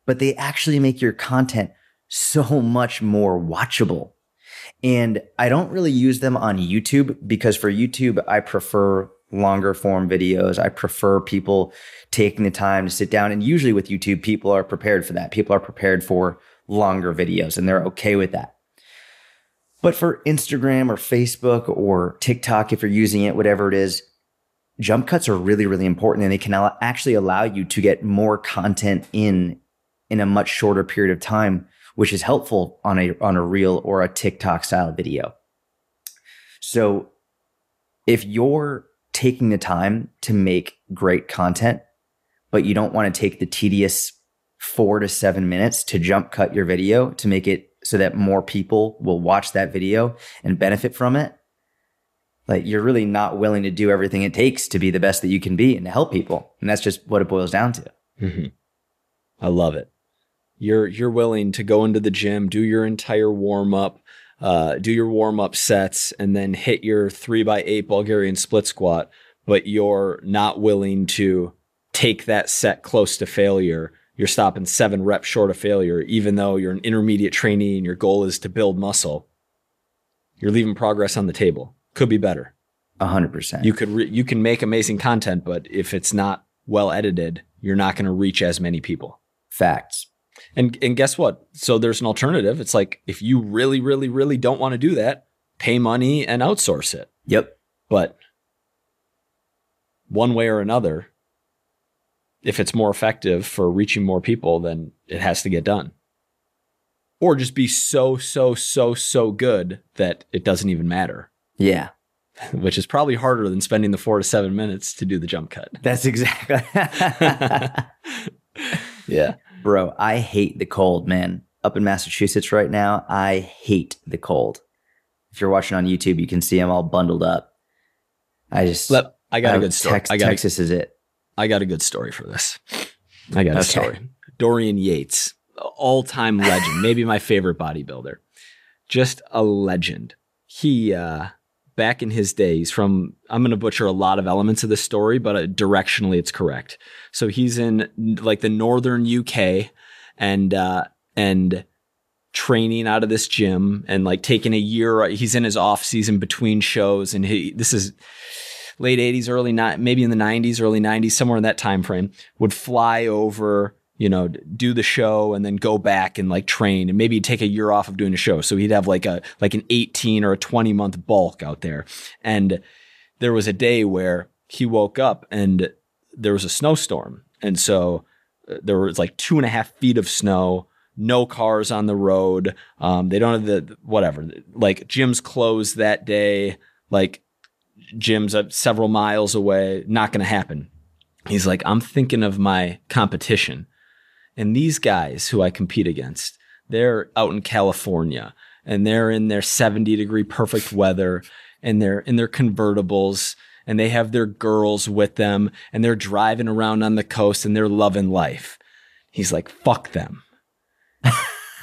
[0.07, 1.71] but they actually make your content
[2.09, 4.13] so much more watchable.
[4.83, 10.09] And I don't really use them on YouTube because for YouTube, I prefer longer form
[10.09, 10.59] videos.
[10.59, 11.73] I prefer people
[12.11, 13.33] taking the time to sit down.
[13.33, 15.33] And usually with YouTube, people are prepared for that.
[15.33, 16.39] People are prepared for
[16.69, 18.57] longer videos and they're okay with that.
[19.83, 24.03] But for Instagram or Facebook or TikTok, if you're using it, whatever it is,
[24.81, 28.39] jump cuts are really, really important and they can actually allow you to get more
[28.39, 29.61] content in
[30.15, 33.83] in a much shorter period of time, which is helpful on a on a reel
[33.85, 35.35] or a TikTok style video.
[36.61, 37.11] So
[38.07, 41.83] if you're taking the time to make great content,
[42.51, 44.13] but you don't want to take the tedious
[44.59, 48.43] four to seven minutes to jump cut your video to make it so that more
[48.43, 51.35] people will watch that video and benefit from it,
[52.49, 55.29] like you're really not willing to do everything it takes to be the best that
[55.29, 56.55] you can be and to help people.
[56.61, 57.93] And that's just what it boils down to.
[58.23, 58.53] Mhm.
[59.41, 59.91] I love it.
[60.65, 64.01] You're you're willing to go into the gym, do your entire warm up,
[64.41, 68.67] uh, do your warm up sets, and then hit your three by eight Bulgarian split
[68.67, 69.11] squat,
[69.47, 71.53] but you're not willing to
[71.93, 73.93] take that set close to failure.
[74.17, 77.97] You're stopping seven reps short of failure, even though you're an intermediate trainee and your
[77.97, 79.29] goal is to build muscle.
[80.37, 81.77] You're leaving progress on the table.
[81.95, 82.55] Could be better.
[83.01, 83.65] A hundred percent.
[83.65, 87.77] You could re- you can make amazing content, but if it's not well edited, you're
[87.77, 89.21] not going to reach as many people.
[89.51, 90.07] Facts.
[90.57, 91.47] And and guess what?
[91.53, 92.61] So there's an alternative.
[92.61, 95.27] It's like if you really, really, really don't want to do that,
[95.59, 97.11] pay money and outsource it.
[97.27, 97.57] Yep.
[97.89, 98.17] But
[100.09, 101.09] one way or another,
[102.43, 105.93] if it's more effective for reaching more people, then it has to get done.
[107.21, 111.91] Or just be so, so, so, so good that it doesn't even matter, Yeah.
[112.53, 115.51] which is probably harder than spending the four to seven minutes to do the jump
[115.51, 115.69] cut.
[115.83, 116.59] That's exactly.
[119.07, 119.35] Yeah.
[119.65, 121.43] Bro, I hate the cold, man.
[121.65, 124.61] Up in Massachusetts right now, I hate the cold.
[125.33, 127.55] If you're watching on YouTube, you can see I'm all bundled up.
[128.53, 129.95] I just Let, I got a uh, good story.
[129.95, 130.95] Tex- I got a, Texas is it.
[131.39, 132.59] I got a good story for this.
[133.35, 133.63] I got a Okay.
[133.63, 133.99] story.
[134.37, 138.17] Dorian Yates, all time legend, maybe my favorite bodybuilder.
[138.87, 140.15] Just a legend.
[140.45, 141.29] He, uh,
[141.77, 144.77] back in his days, from, I'm going to butcher a lot of elements of the
[144.77, 146.79] story, but uh, directionally it's correct.
[147.13, 147.89] So he's in
[148.21, 149.71] like the northern UK
[150.17, 150.85] and, uh,
[151.17, 151.65] and,
[152.35, 156.19] training out of this gym and like taking a year he's in his off season
[156.19, 157.93] between shows and he this is
[158.81, 162.11] late 80s early ni- maybe in the 90s early 90s somewhere in that time frame
[162.41, 166.89] would fly over you know do the show and then go back and like train
[166.89, 168.41] and maybe take a year off of doing a show.
[168.41, 171.85] So he'd have like a like an 18 or a 20 month bulk out there.
[172.23, 172.61] And
[173.21, 175.73] there was a day where he woke up and
[176.13, 177.25] there was a snowstorm.
[177.43, 178.05] And so
[178.49, 181.97] uh, there was like two and a half feet of snow no cars on the
[181.97, 182.55] road.
[182.79, 184.29] Um, they don't have the whatever.
[184.53, 186.57] Like gyms closed that day.
[186.89, 187.21] Like
[187.97, 189.83] gyms up several miles away.
[189.89, 190.71] Not going to happen.
[191.27, 193.67] He's like i'm thinking of my competition
[194.37, 199.43] and these guys who i compete against they're out in california and they're in their
[199.43, 201.23] 70 degree perfect weather
[201.63, 206.49] and they're in their convertibles and they have their girls with them and they're driving
[206.49, 208.59] around on the coast and they're loving life
[209.11, 210.23] he's like fuck them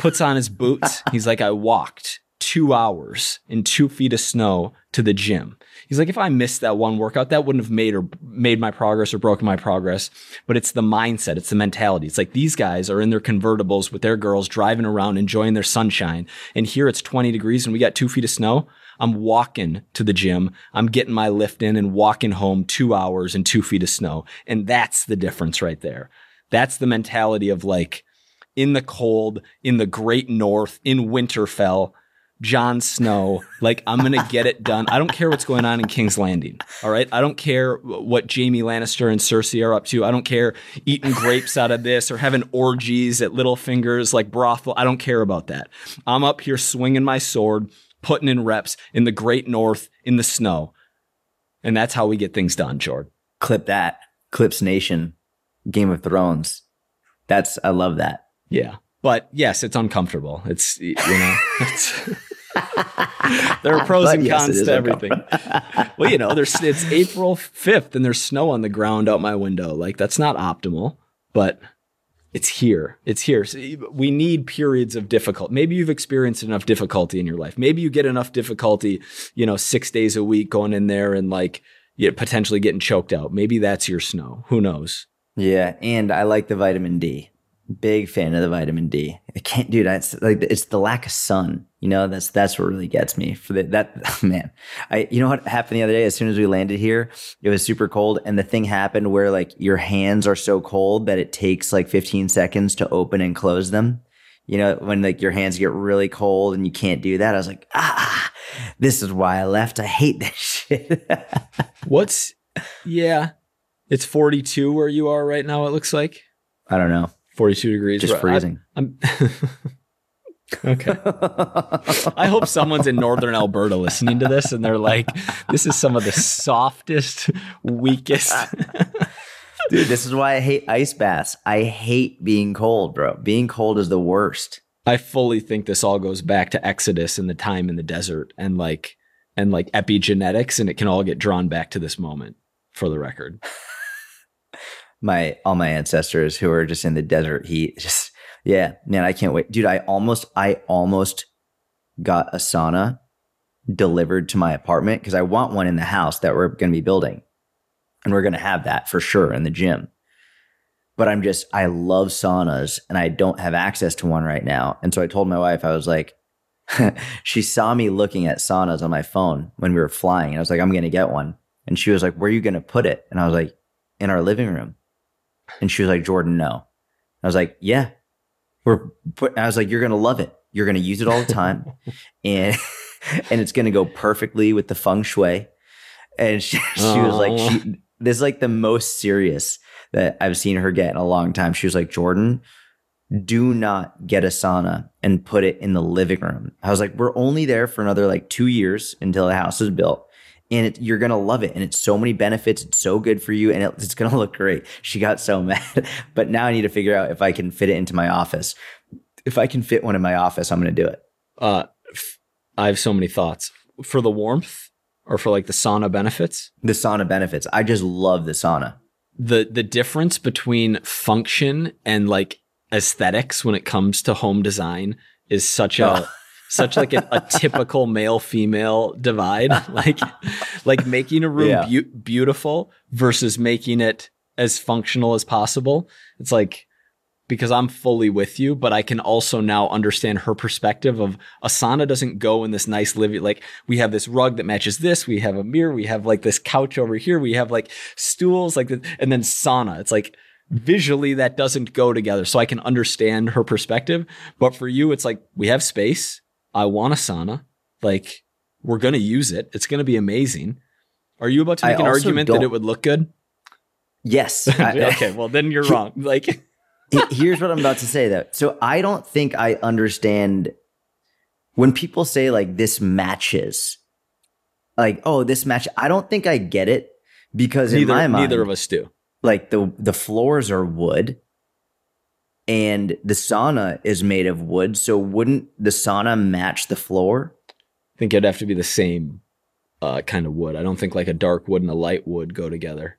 [0.01, 1.03] puts on his boots.
[1.11, 5.57] He's like, I walked two hours in two feet of snow to the gym.
[5.87, 8.71] He's like, if I missed that one workout, that wouldn't have made or made my
[8.71, 10.09] progress or broken my progress.
[10.47, 12.07] But it's the mindset, it's the mentality.
[12.07, 15.63] It's like these guys are in their convertibles with their girls driving around, enjoying their
[15.63, 16.27] sunshine.
[16.55, 18.67] And here it's 20 degrees and we got two feet of snow.
[18.99, 20.51] I'm walking to the gym.
[20.73, 24.25] I'm getting my lift in and walking home two hours and two feet of snow.
[24.45, 26.09] And that's the difference right there.
[26.51, 28.03] That's the mentality of like,
[28.55, 31.93] in the cold, in the great north, in Winterfell,
[32.41, 34.87] Jon Snow, like I'm gonna get it done.
[34.89, 36.59] I don't care what's going on in King's Landing.
[36.83, 37.07] All right.
[37.11, 40.03] I don't care what Jaime Lannister and Cersei are up to.
[40.03, 44.73] I don't care eating grapes out of this or having orgies at Littlefingers like brothel.
[44.75, 45.69] I don't care about that.
[46.07, 47.69] I'm up here swinging my sword,
[48.01, 50.73] putting in reps in the great north in the snow.
[51.63, 53.11] And that's how we get things done, Jord.
[53.39, 53.99] Clip that.
[54.31, 55.13] Clips Nation.
[55.69, 56.63] Game of Thrones.
[57.27, 58.25] That's I love that.
[58.49, 58.77] Yeah.
[59.01, 60.41] But yes, it's uncomfortable.
[60.45, 62.09] It's you know, it's
[63.63, 65.11] there are pros But and yes, cons to everything.
[65.97, 69.35] well, you know, there's it's April 5th and there's snow on the ground out my
[69.35, 69.73] window.
[69.73, 70.97] Like that's not optimal,
[71.33, 71.59] but
[72.33, 72.97] it's here.
[73.05, 73.43] It's here.
[73.43, 73.59] So
[73.91, 75.53] we need periods of difficulty.
[75.53, 77.57] Maybe you've experienced enough difficulty in your life.
[77.57, 79.01] Maybe you get enough difficulty,
[79.35, 81.61] you know, 6 days a week going in there and like
[81.95, 83.33] you know, potentially getting choked out.
[83.33, 84.45] Maybe that's your snow.
[84.47, 85.07] Who knows?
[85.35, 87.29] Yeah, and I like the vitamin D.
[87.79, 89.19] Big fan of the vitamin D.
[89.35, 89.85] I can't, dude.
[89.85, 91.67] It's like it's the lack of sun.
[91.81, 93.33] You know, that's that's what really gets me.
[93.33, 94.51] For the, that man,
[94.89, 96.05] I you know what happened the other day?
[96.05, 97.09] As soon as we landed here,
[97.41, 101.07] it was super cold, and the thing happened where like your hands are so cold
[101.07, 104.01] that it takes like 15 seconds to open and close them.
[104.45, 107.33] You know, when like your hands get really cold and you can't do that.
[107.33, 108.31] I was like, ah,
[108.79, 109.79] this is why I left.
[109.79, 111.09] I hate this shit.
[111.87, 112.33] What's
[112.85, 113.31] yeah.
[113.89, 116.21] It's 42 where you are right now, it looks like.
[116.67, 118.01] I don't know, 42 degrees.
[118.01, 118.59] just I- freezing.
[118.75, 118.99] I'm
[120.65, 120.97] okay.
[122.17, 125.07] I hope someone's in northern Alberta listening to this and they're like,
[125.49, 127.29] this is some of the softest,
[127.63, 128.33] weakest.
[129.69, 131.37] Dude, this is why I hate ice baths.
[131.45, 133.15] I hate being cold, bro.
[133.21, 134.61] Being cold is the worst.
[134.85, 138.33] I fully think this all goes back to Exodus and the time in the desert
[138.37, 138.97] and like
[139.37, 142.35] and like epigenetics, and it can all get drawn back to this moment
[142.73, 143.41] for the record.
[145.03, 148.10] My all my ancestors who are just in the desert heat, just
[148.43, 149.51] Yeah, man, I can't wait.
[149.51, 151.25] Dude, I almost I almost
[152.01, 152.99] got a sauna
[153.73, 156.77] delivered to my apartment because I want one in the house that we're going to
[156.77, 157.21] be building.
[158.03, 159.89] And we're going to have that for sure in the gym.
[160.97, 164.79] But I'm just I love saunas and I don't have access to one right now.
[164.81, 166.15] And so I told my wife I was like
[167.23, 170.39] she saw me looking at saunas on my phone when we were flying and I
[170.39, 171.37] was like I'm going to get one.
[171.67, 173.55] And she was like, "Where are you going to put it?" And I was like,
[173.99, 174.75] "In our living room."
[175.61, 176.65] And she was like, "Jordan, no."
[177.21, 177.91] I was like, "Yeah,
[178.65, 180.35] we're put, I was like, you're gonna love it.
[180.51, 181.65] You're gonna use it all the time,
[182.23, 182.55] and
[183.29, 185.47] and it's gonna go perfectly with the feng shui.
[186.19, 187.73] And she, she was like, she, oh.
[187.99, 189.59] this is like the most serious
[189.93, 191.53] that I've seen her get in a long time.
[191.53, 192.41] She was like, Jordan,
[193.25, 196.53] do not get a sauna and put it in the living room.
[196.63, 199.69] I was like, we're only there for another like two years until the house is
[199.69, 200.07] built.
[200.51, 202.61] And it, you're gonna love it, and it's so many benefits.
[202.63, 204.65] It's so good for you, and it, it's gonna look great.
[204.81, 207.69] She got so mad, but now I need to figure out if I can fit
[207.69, 208.53] it into my office.
[209.25, 211.01] If I can fit one in my office, I'm gonna do it.
[211.37, 212.17] Uh, f-
[212.57, 213.51] I have so many thoughts
[213.83, 214.69] for the warmth
[215.05, 216.51] or for like the sauna benefits.
[216.61, 217.47] The sauna benefits.
[217.53, 218.75] I just love the sauna.
[219.17, 222.39] The the difference between function and like
[222.73, 224.95] aesthetics when it comes to home design
[225.29, 226.07] is such a Oh.
[226.51, 229.99] Such like a, a typical male female divide like
[230.65, 231.65] like making a room Yeah.
[231.65, 236.67] beau- beautiful versus making it as functional as possible it's like
[237.29, 241.47] because I'm fully with you but I can also now understand her perspective of a
[241.47, 245.07] sauna doesn't go in this nice living like we have this rug that matches this
[245.07, 248.57] we have a mirror we have like this couch over here we have like stools
[248.57, 250.15] like this, and then sauna it's like
[250.49, 254.05] visually that doesn't go together so i can understand her perspective
[254.39, 256.20] but for you it's like we have space
[256.53, 257.43] i want a sauna
[257.81, 258.23] like
[258.63, 260.59] we're going to use it it's going to be amazing
[261.19, 263.11] are you about to I make an argument that don't- it would look good
[264.03, 264.47] Yes.
[264.59, 266.41] I- okay well then you're wrong like
[267.09, 268.25] Here's what I'm about to say though.
[268.31, 270.51] So I don't think I understand
[271.53, 273.77] when people say like this matches,
[274.75, 275.69] like oh this match.
[275.77, 276.91] I don't think I get it
[277.33, 278.89] because in neither, my mind, neither of us do
[279.23, 281.17] like the the floors are wood,
[282.51, 284.77] and the sauna is made of wood.
[284.77, 287.33] So wouldn't the sauna match the floor?
[287.95, 289.21] i think it'd have to be the same
[289.81, 292.33] uh, kind of wood i don't think like a dark wood and a light wood
[292.33, 292.97] go together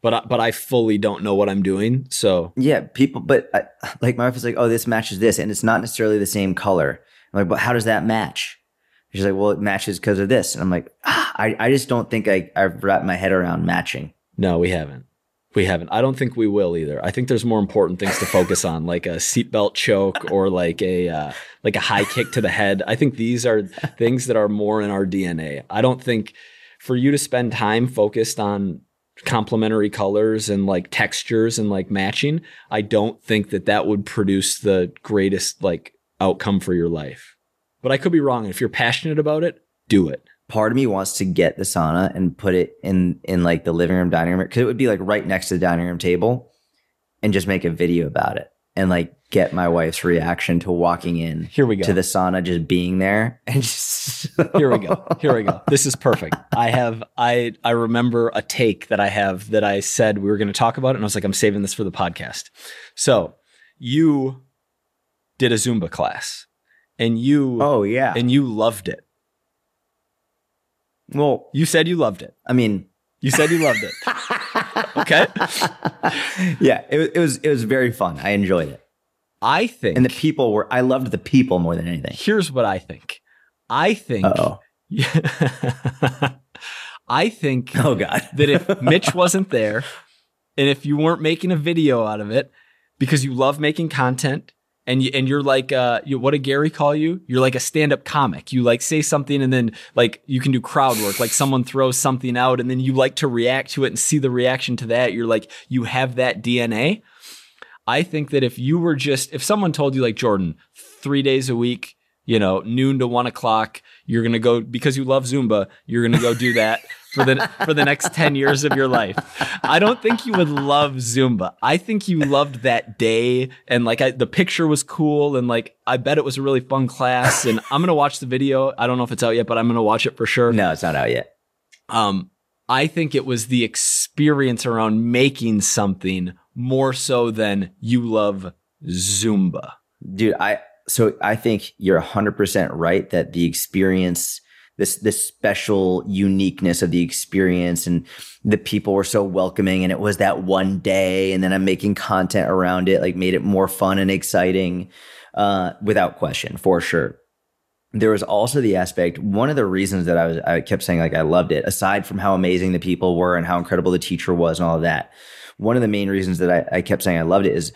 [0.00, 3.64] but I, but I fully don't know what I'm doing so Yeah, people, but I,
[4.00, 6.54] like my wife is like, oh, this matches this, and it's not necessarily the same
[6.54, 7.00] color.
[7.32, 8.60] I'm like, but how does that match?
[9.12, 11.88] She's like, well, it matches because of this, and I'm like, ah, I, I just
[11.88, 14.14] don't think I, I've wrapped my head around matching.
[14.36, 15.06] No, we haven't.
[15.54, 15.88] We haven't.
[15.90, 17.02] I don't think we will either.
[17.04, 20.82] I think there's more important things to focus on, like a seatbelt choke or like
[20.82, 21.32] a uh,
[21.64, 22.82] like a high kick to the head.
[22.86, 23.62] I think these are
[23.98, 25.62] things that are more in our DNA.
[25.70, 26.34] I don't think
[26.78, 28.82] for you to spend time focused on
[29.24, 34.58] complementary colors and like textures and like matching, I don't think that that would produce
[34.58, 37.36] the greatest like outcome for your life.
[37.82, 38.46] But I could be wrong.
[38.46, 40.22] If you're passionate about it, do it.
[40.48, 43.72] Part of me wants to get the sauna and put it in in like the
[43.72, 45.98] living room, dining room, because it would be like right next to the dining room
[45.98, 46.50] table,
[47.22, 51.18] and just make a video about it and like get my wife's reaction to walking
[51.18, 51.82] in Here we go.
[51.84, 55.04] to the sauna, just being there, and just Here we go.
[55.20, 55.60] Here we go.
[55.68, 56.34] This is perfect.
[56.56, 60.38] I have I I remember a take that I have that I said we were
[60.38, 62.50] going to talk about it and I was like I'm saving this for the podcast.
[62.94, 63.34] So,
[63.78, 64.42] you
[65.38, 66.46] did a Zumba class
[66.98, 68.14] and you Oh yeah.
[68.16, 69.00] and you loved it.
[71.12, 72.34] Well, You said you loved it.
[72.46, 72.86] I mean,
[73.20, 73.92] You said you loved it.
[74.96, 75.26] Okay?
[76.60, 78.18] yeah, it, was- it was it was very fun.
[78.20, 78.80] I enjoyed it,
[79.42, 80.72] I think and the people were.
[80.72, 82.12] I loved the people more than anything.
[82.14, 83.20] Here's what I think.
[83.70, 84.58] I think oh.
[87.08, 88.28] I think Oh god.
[88.34, 89.84] that if Mitch wasn't there
[90.56, 92.50] and if you weren't making a video out of it
[92.98, 94.52] because you love making content
[94.88, 97.20] and you, and you're like uh you, what did Gary call you?
[97.26, 98.52] You're like a stand-up comic.
[98.52, 101.20] You like say something and then like you can do crowd work.
[101.20, 104.18] Like someone throws something out and then you like to react to it and see
[104.18, 105.12] the reaction to that.
[105.12, 107.02] You're like you have that DNA.
[107.86, 111.50] I think that if you were just if someone told you like Jordan, three days
[111.50, 115.68] a week, you know, noon to one o'clock, you're gonna go because you love Zumba,
[115.84, 116.80] you're gonna go do that
[117.12, 119.16] for the for the next 10 years of your life.
[119.62, 121.54] I don't think you would love Zumba.
[121.62, 125.76] I think you loved that day and like I, the picture was cool and like
[125.86, 128.72] I bet it was a really fun class and I'm gonna watch the video.
[128.76, 130.52] I don't know if it's out yet, but I'm gonna watch it for sure.
[130.52, 131.34] No, it's not out yet.
[131.88, 132.30] Um,
[132.68, 138.52] I think it was the experience around making something more so than you love
[138.86, 139.72] Zumba.
[140.14, 144.40] Dude, I so I think you're 100% right that the experience
[144.78, 148.06] this this special uniqueness of the experience and
[148.44, 151.94] the people were so welcoming and it was that one day and then I'm making
[151.96, 154.88] content around it like made it more fun and exciting
[155.34, 157.18] uh, without question for sure.
[157.92, 161.00] There was also the aspect one of the reasons that I was I kept saying
[161.00, 163.98] like I loved it aside from how amazing the people were and how incredible the
[163.98, 165.12] teacher was and all of that
[165.56, 167.72] one of the main reasons that I, I kept saying I loved it is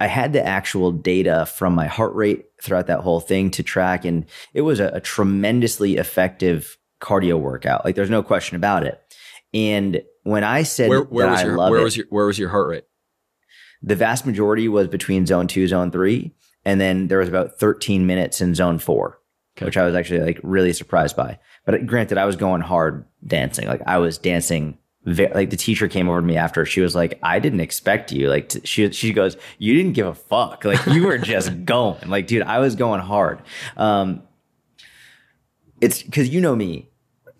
[0.00, 4.04] I had the actual data from my heart rate throughout that whole thing to track,
[4.04, 4.24] and
[4.54, 7.84] it was a, a tremendously effective cardio workout.
[7.84, 9.00] Like there's no question about it.
[9.52, 12.38] And when I said where, where was I your where it, was your where was
[12.38, 12.84] your heart rate?
[13.82, 16.34] the vast majority was between zone two, zone three,
[16.64, 19.18] and then there was about 13 minutes in zone four,
[19.56, 19.64] Okay.
[19.64, 21.38] which I was actually like really surprised by.
[21.64, 23.66] But granted, I was going hard dancing.
[23.66, 24.76] Like I was dancing.
[25.04, 26.66] Like the teacher came over to me after.
[26.66, 30.06] She was like, "I didn't expect you." Like t- she she goes, "You didn't give
[30.06, 30.64] a fuck.
[30.64, 32.08] Like you were just going.
[32.08, 33.40] Like dude, I was going hard."
[33.78, 34.22] Um,
[35.80, 36.90] it's because you know me.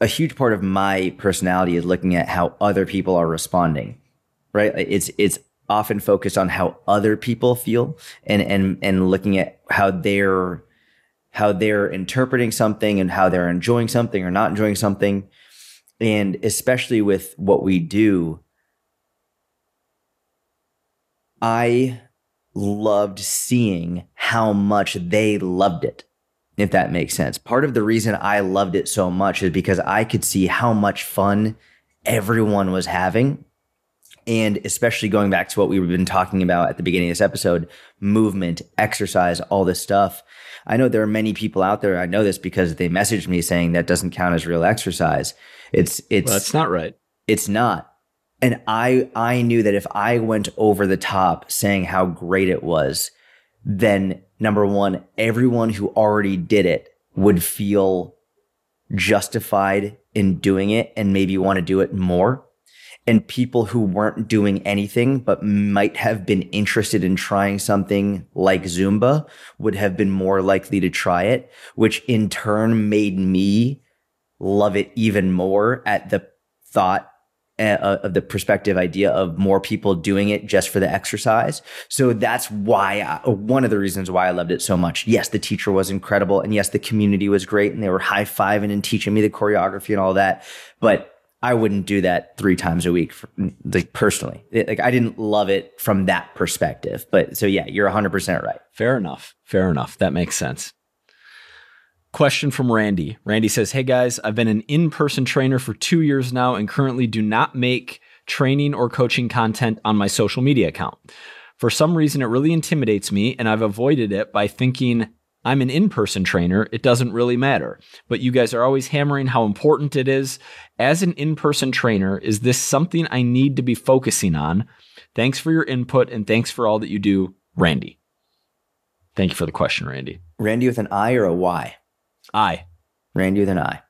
[0.01, 4.01] A huge part of my personality is looking at how other people are responding
[4.53, 5.39] right it's it's
[5.69, 10.65] often focused on how other people feel and and and looking at how they're
[11.31, 15.29] how they're interpreting something and how they're enjoying something or not enjoying something
[16.01, 18.41] and especially with what we do
[21.43, 22.01] i
[22.55, 26.05] loved seeing how much they loved it
[26.57, 27.39] if that makes sense.
[27.39, 30.73] Part of the reason i loved it so much is because i could see how
[30.73, 31.57] much fun
[32.05, 33.45] everyone was having
[34.31, 37.21] and especially going back to what we've been talking about at the beginning of this
[37.21, 37.69] episode
[37.99, 40.23] movement exercise all this stuff.
[40.69, 43.43] I know there are many people out there i know this because they messaged me
[43.43, 45.35] saying that doesn't count as real exercise.
[45.73, 46.97] It's it's Well, that's not right.
[47.27, 47.93] it's not.
[48.41, 52.63] And i i knew that if i went over the top saying how great it
[52.63, 53.11] was
[53.65, 58.15] then number one everyone who already did it would feel
[58.95, 62.45] justified in doing it and maybe want to do it more
[63.11, 68.63] and people who weren't doing anything but might have been interested in trying something like
[68.63, 69.27] Zumba
[69.59, 73.83] would have been more likely to try it, which in turn made me
[74.39, 76.25] love it even more at the
[76.67, 77.11] thought
[77.59, 81.63] uh, of the perspective idea of more people doing it just for the exercise.
[81.89, 85.05] So that's why I, one of the reasons why I loved it so much.
[85.09, 88.25] Yes, the teacher was incredible and yes, the community was great and they were high
[88.25, 90.45] fiving and teaching me the choreography and all that.
[90.79, 93.29] But I wouldn't do that three times a week, for,
[93.65, 94.45] like personally.
[94.51, 97.07] It- like I didn't love it from that perspective.
[97.11, 98.61] But so yeah, you're 100% right.
[98.73, 99.35] Fair enough.
[99.45, 99.97] Fair enough.
[99.99, 100.73] That makes sense.
[102.13, 103.19] Question from Randy.
[103.25, 106.69] Randy says, Hey guys, I've been an in person trainer for two years now and
[106.69, 110.97] currently do not make training or coaching content on my social media account.
[111.57, 115.09] For some reason, it really intimidates me, and I've avoided it by thinking
[115.45, 116.69] I'm an in person trainer.
[116.71, 117.81] It doesn't really matter.
[118.09, 120.39] But you guys are always hammering how important it is.
[120.79, 124.67] As an in person trainer, is this something I need to be focusing on?
[125.15, 127.99] Thanks for your input and thanks for all that you do, Randy.
[129.17, 130.21] Thank you for the question, Randy.
[130.39, 131.77] Randy with an I or a Y?
[132.33, 132.67] I.
[133.15, 133.83] Randy with an I.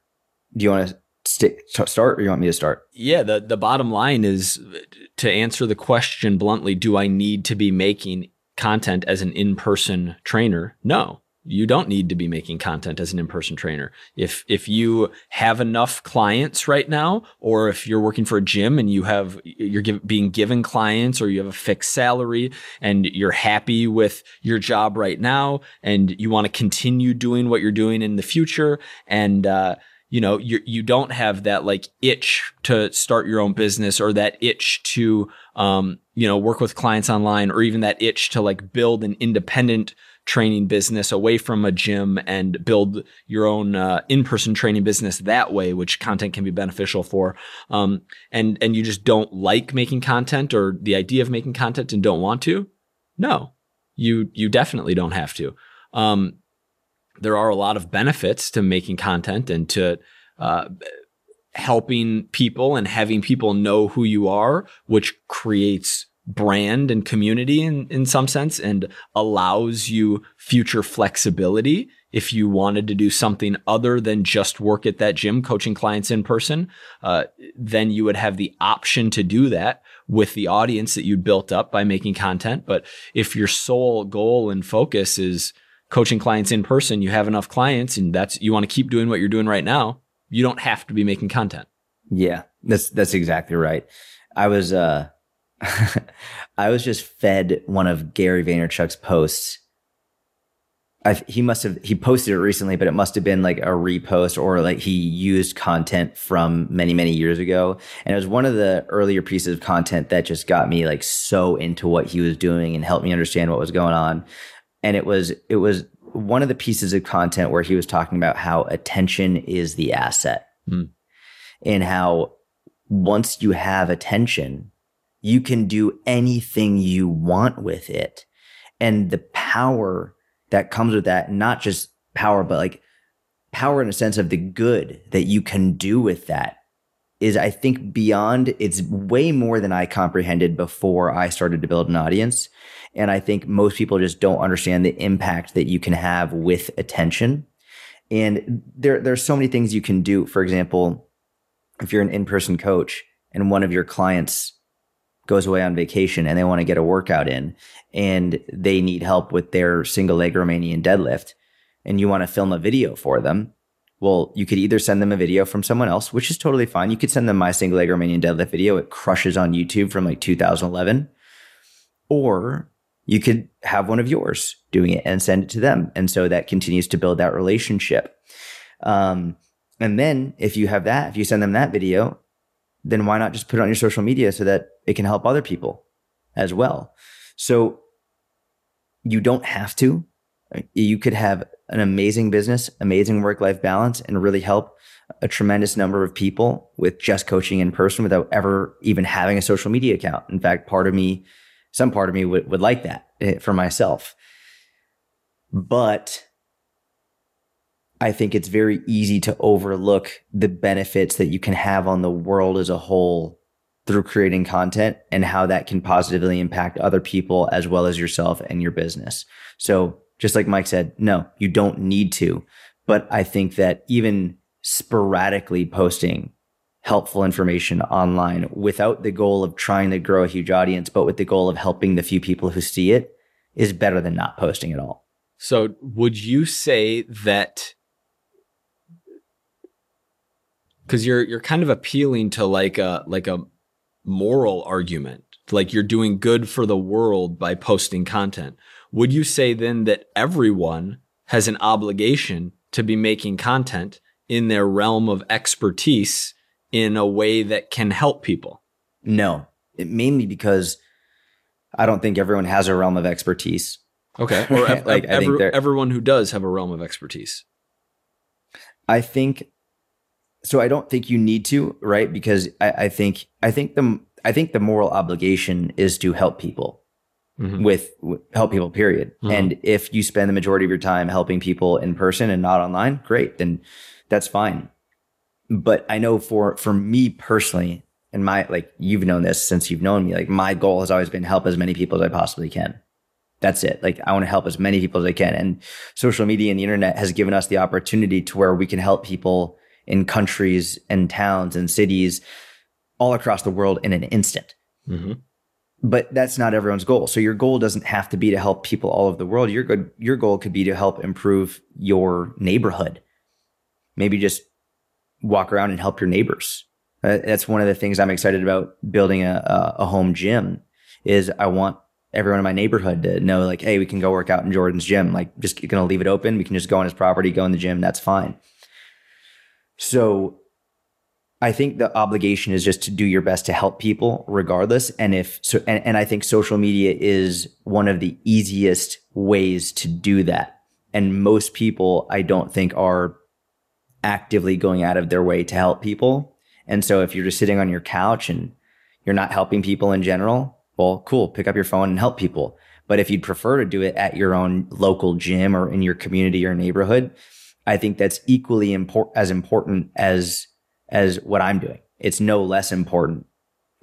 [0.56, 2.82] Do you want to stick, start or you want me to start?
[2.92, 4.60] Yeah, the, the bottom line is
[5.18, 9.56] to answer the question bluntly do I need to be making content as an in
[9.56, 10.76] person trainer?
[10.82, 11.22] No.
[11.44, 13.92] You don't need to be making content as an in-person trainer.
[14.14, 18.78] If if you have enough clients right now, or if you're working for a gym
[18.78, 23.06] and you have you're give, being given clients, or you have a fixed salary and
[23.06, 27.72] you're happy with your job right now, and you want to continue doing what you're
[27.72, 29.76] doing in the future, and uh,
[30.10, 34.12] you know you you don't have that like itch to start your own business or
[34.12, 38.42] that itch to um, you know work with clients online or even that itch to
[38.42, 39.94] like build an independent
[40.30, 45.52] training business away from a gym and build your own uh, in-person training business that
[45.52, 47.34] way which content can be beneficial for
[47.70, 48.00] um,
[48.30, 52.02] and and you just don't like making content or the idea of making content and
[52.02, 52.68] don't want to
[53.18, 53.52] no
[54.00, 55.54] you you definitely don't have to.
[55.92, 56.38] Um,
[57.20, 59.98] there are a lot of benefits to making content and to
[60.38, 60.70] uh,
[61.52, 67.86] helping people and having people know who you are, which creates brand and community in,
[67.88, 71.88] in some sense and allows you future flexibility.
[72.12, 76.10] If you wanted to do something other than just work at that gym coaching clients
[76.10, 76.68] in person,
[77.02, 77.24] uh,
[77.56, 81.52] then you would have the option to do that with the audience that you built
[81.52, 82.66] up by making content.
[82.66, 85.52] But if your sole goal and focus is
[85.88, 89.08] coaching clients in person, you have enough clients and that's you want to keep doing
[89.08, 91.68] what you're doing right now, you don't have to be making content.
[92.10, 93.86] Yeah, that's that's exactly right.
[94.34, 95.10] I was uh
[96.56, 99.58] I was just fed one of Gary Vaynerchuk's posts
[101.04, 103.70] I, he must have he posted it recently, but it must have been like a
[103.70, 108.44] repost or like he used content from many many years ago, and it was one
[108.44, 112.20] of the earlier pieces of content that just got me like so into what he
[112.20, 114.24] was doing and helped me understand what was going on.
[114.82, 118.18] And it was it was one of the pieces of content where he was talking
[118.18, 120.90] about how attention is the asset, Mm.
[121.64, 122.32] and how
[122.90, 124.70] once you have attention,
[125.20, 128.24] you can do anything you want with it,
[128.78, 130.14] and the power
[130.50, 132.82] that comes with that, not just power, but like
[133.52, 136.56] power in a sense of the good that you can do with that
[137.20, 141.88] is, I think, beyond, it's way more than I comprehended before I started to build
[141.88, 142.48] an audience.
[142.94, 146.70] And I think most people just don't understand the impact that you can have with
[146.78, 147.46] attention.
[148.10, 150.26] And there, there's so many things you can do.
[150.26, 151.08] For example,
[151.82, 154.54] if you're an in-person coach and one of your clients
[155.30, 157.54] goes away on vacation and they want to get a workout in
[157.94, 161.34] and they need help with their single leg Romanian deadlift
[161.84, 163.54] and you want to film a video for them,
[164.00, 166.90] well, you could either send them a video from someone else, which is totally fine.
[166.90, 168.76] You could send them my single leg Romanian deadlift video.
[168.76, 171.08] It crushes on YouTube from like 2011.
[172.08, 172.68] Or
[173.04, 175.92] you could have one of yours doing it and send it to them.
[175.94, 178.16] And so that continues to build that relationship.
[178.82, 179.36] Um,
[179.78, 182.18] and then if you have that, if you send them that video,
[182.84, 185.26] then why not just put it on your social media so that it can help
[185.26, 185.84] other people
[186.36, 186.94] as well?
[187.36, 187.80] So
[189.02, 190.04] you don't have to.
[190.72, 194.76] You could have an amazing business, amazing work life balance, and really help
[195.22, 199.42] a tremendous number of people with just coaching in person without ever even having a
[199.42, 200.24] social media account.
[200.28, 201.24] In fact, part of me,
[201.72, 204.14] some part of me would, would like that eh, for myself.
[205.52, 206.24] But
[208.00, 212.10] I think it's very easy to overlook the benefits that you can have on the
[212.10, 213.38] world as a whole
[213.86, 218.40] through creating content and how that can positively impact other people as well as yourself
[218.48, 219.26] and your business.
[219.58, 222.44] So, just like Mike said, no, you don't need to.
[222.86, 226.32] But I think that even sporadically posting
[226.82, 231.16] helpful information online without the goal of trying to grow a huge audience, but with
[231.16, 233.12] the goal of helping the few people who see it
[233.54, 235.06] is better than not posting at all.
[235.36, 237.74] So, would you say that
[240.90, 243.38] because you're you're kind of appealing to like a like a
[244.04, 245.22] moral argument,
[245.52, 248.56] like you're doing good for the world by posting content?
[248.90, 254.66] Would you say then that everyone has an obligation to be making content in their
[254.66, 256.34] realm of expertise
[256.72, 258.60] in a way that can help people?
[259.04, 260.76] No, it, mainly because
[261.72, 263.78] I don't think everyone has a realm of expertise.
[264.18, 267.44] Okay, or Like, I think every- everyone who does have a realm of expertise.
[268.88, 269.44] I think
[270.42, 270.60] so.
[270.60, 272.12] I don't think you need to, right?
[272.12, 276.38] Because I, I think I think the I think the moral obligation is to help
[276.38, 276.82] people
[277.40, 277.62] Mhm.
[277.64, 278.68] with, with help people.
[278.70, 279.12] Period.
[279.24, 279.32] Mhm.
[279.32, 282.60] And if you spend the majority of your time helping people in person and not
[282.60, 283.38] online, great.
[283.38, 283.60] Then
[284.10, 284.68] that's fine.
[285.48, 287.82] But I know for for me personally,
[288.12, 290.14] and my like you've known this since you've known me.
[290.14, 292.78] Like my goal has always been help as many people as I possibly can.
[293.40, 293.82] That's it.
[293.82, 295.34] Like I want to help as many people as I can.
[295.34, 295.62] And
[295.94, 299.02] social media and the internet has given us the opportunity to where we can help
[299.04, 299.56] people
[299.86, 302.20] in countries and towns and cities
[302.98, 304.54] all across the world in an instant.
[304.88, 305.20] Mhm.
[305.82, 307.06] But that's not everyone's goal.
[307.06, 309.50] So your goal doesn't have to be to help people all over the world.
[309.50, 313.00] Your good your goal could be to help improve your neighborhood.
[313.96, 314.42] Maybe just
[315.22, 316.66] walk around and help your neighbors.
[317.02, 319.42] Uh, that's one of the things I'm excited about building a,
[319.78, 320.60] a, a home gym
[321.04, 321.78] is I want
[322.12, 324.84] everyone in my neighborhood to know like, hey, we can go work out in Jordan's
[324.84, 325.12] gym.
[325.14, 326.36] Like just gonna leave it open.
[326.36, 327.80] We can just go on his property, go in the gym.
[327.80, 328.36] That's fine.
[329.80, 330.38] So
[331.40, 334.90] I think the obligation is just to do your best to help people regardless.
[334.90, 339.72] And if so, and, and I think social media is one of the easiest ways
[339.72, 340.60] to do that.
[340.92, 343.16] And most people I don't think are
[344.04, 346.36] actively going out of their way to help people.
[346.66, 348.52] And so if you're just sitting on your couch and
[349.06, 352.58] you're not helping people in general, well, cool, pick up your phone and help people.
[352.86, 355.94] But if you'd prefer to do it at your own local gym or in your
[355.94, 357.12] community or neighborhood,
[357.66, 360.46] I think that's equally important as important as
[360.88, 361.80] as what I'm doing.
[361.98, 363.26] It's no less important.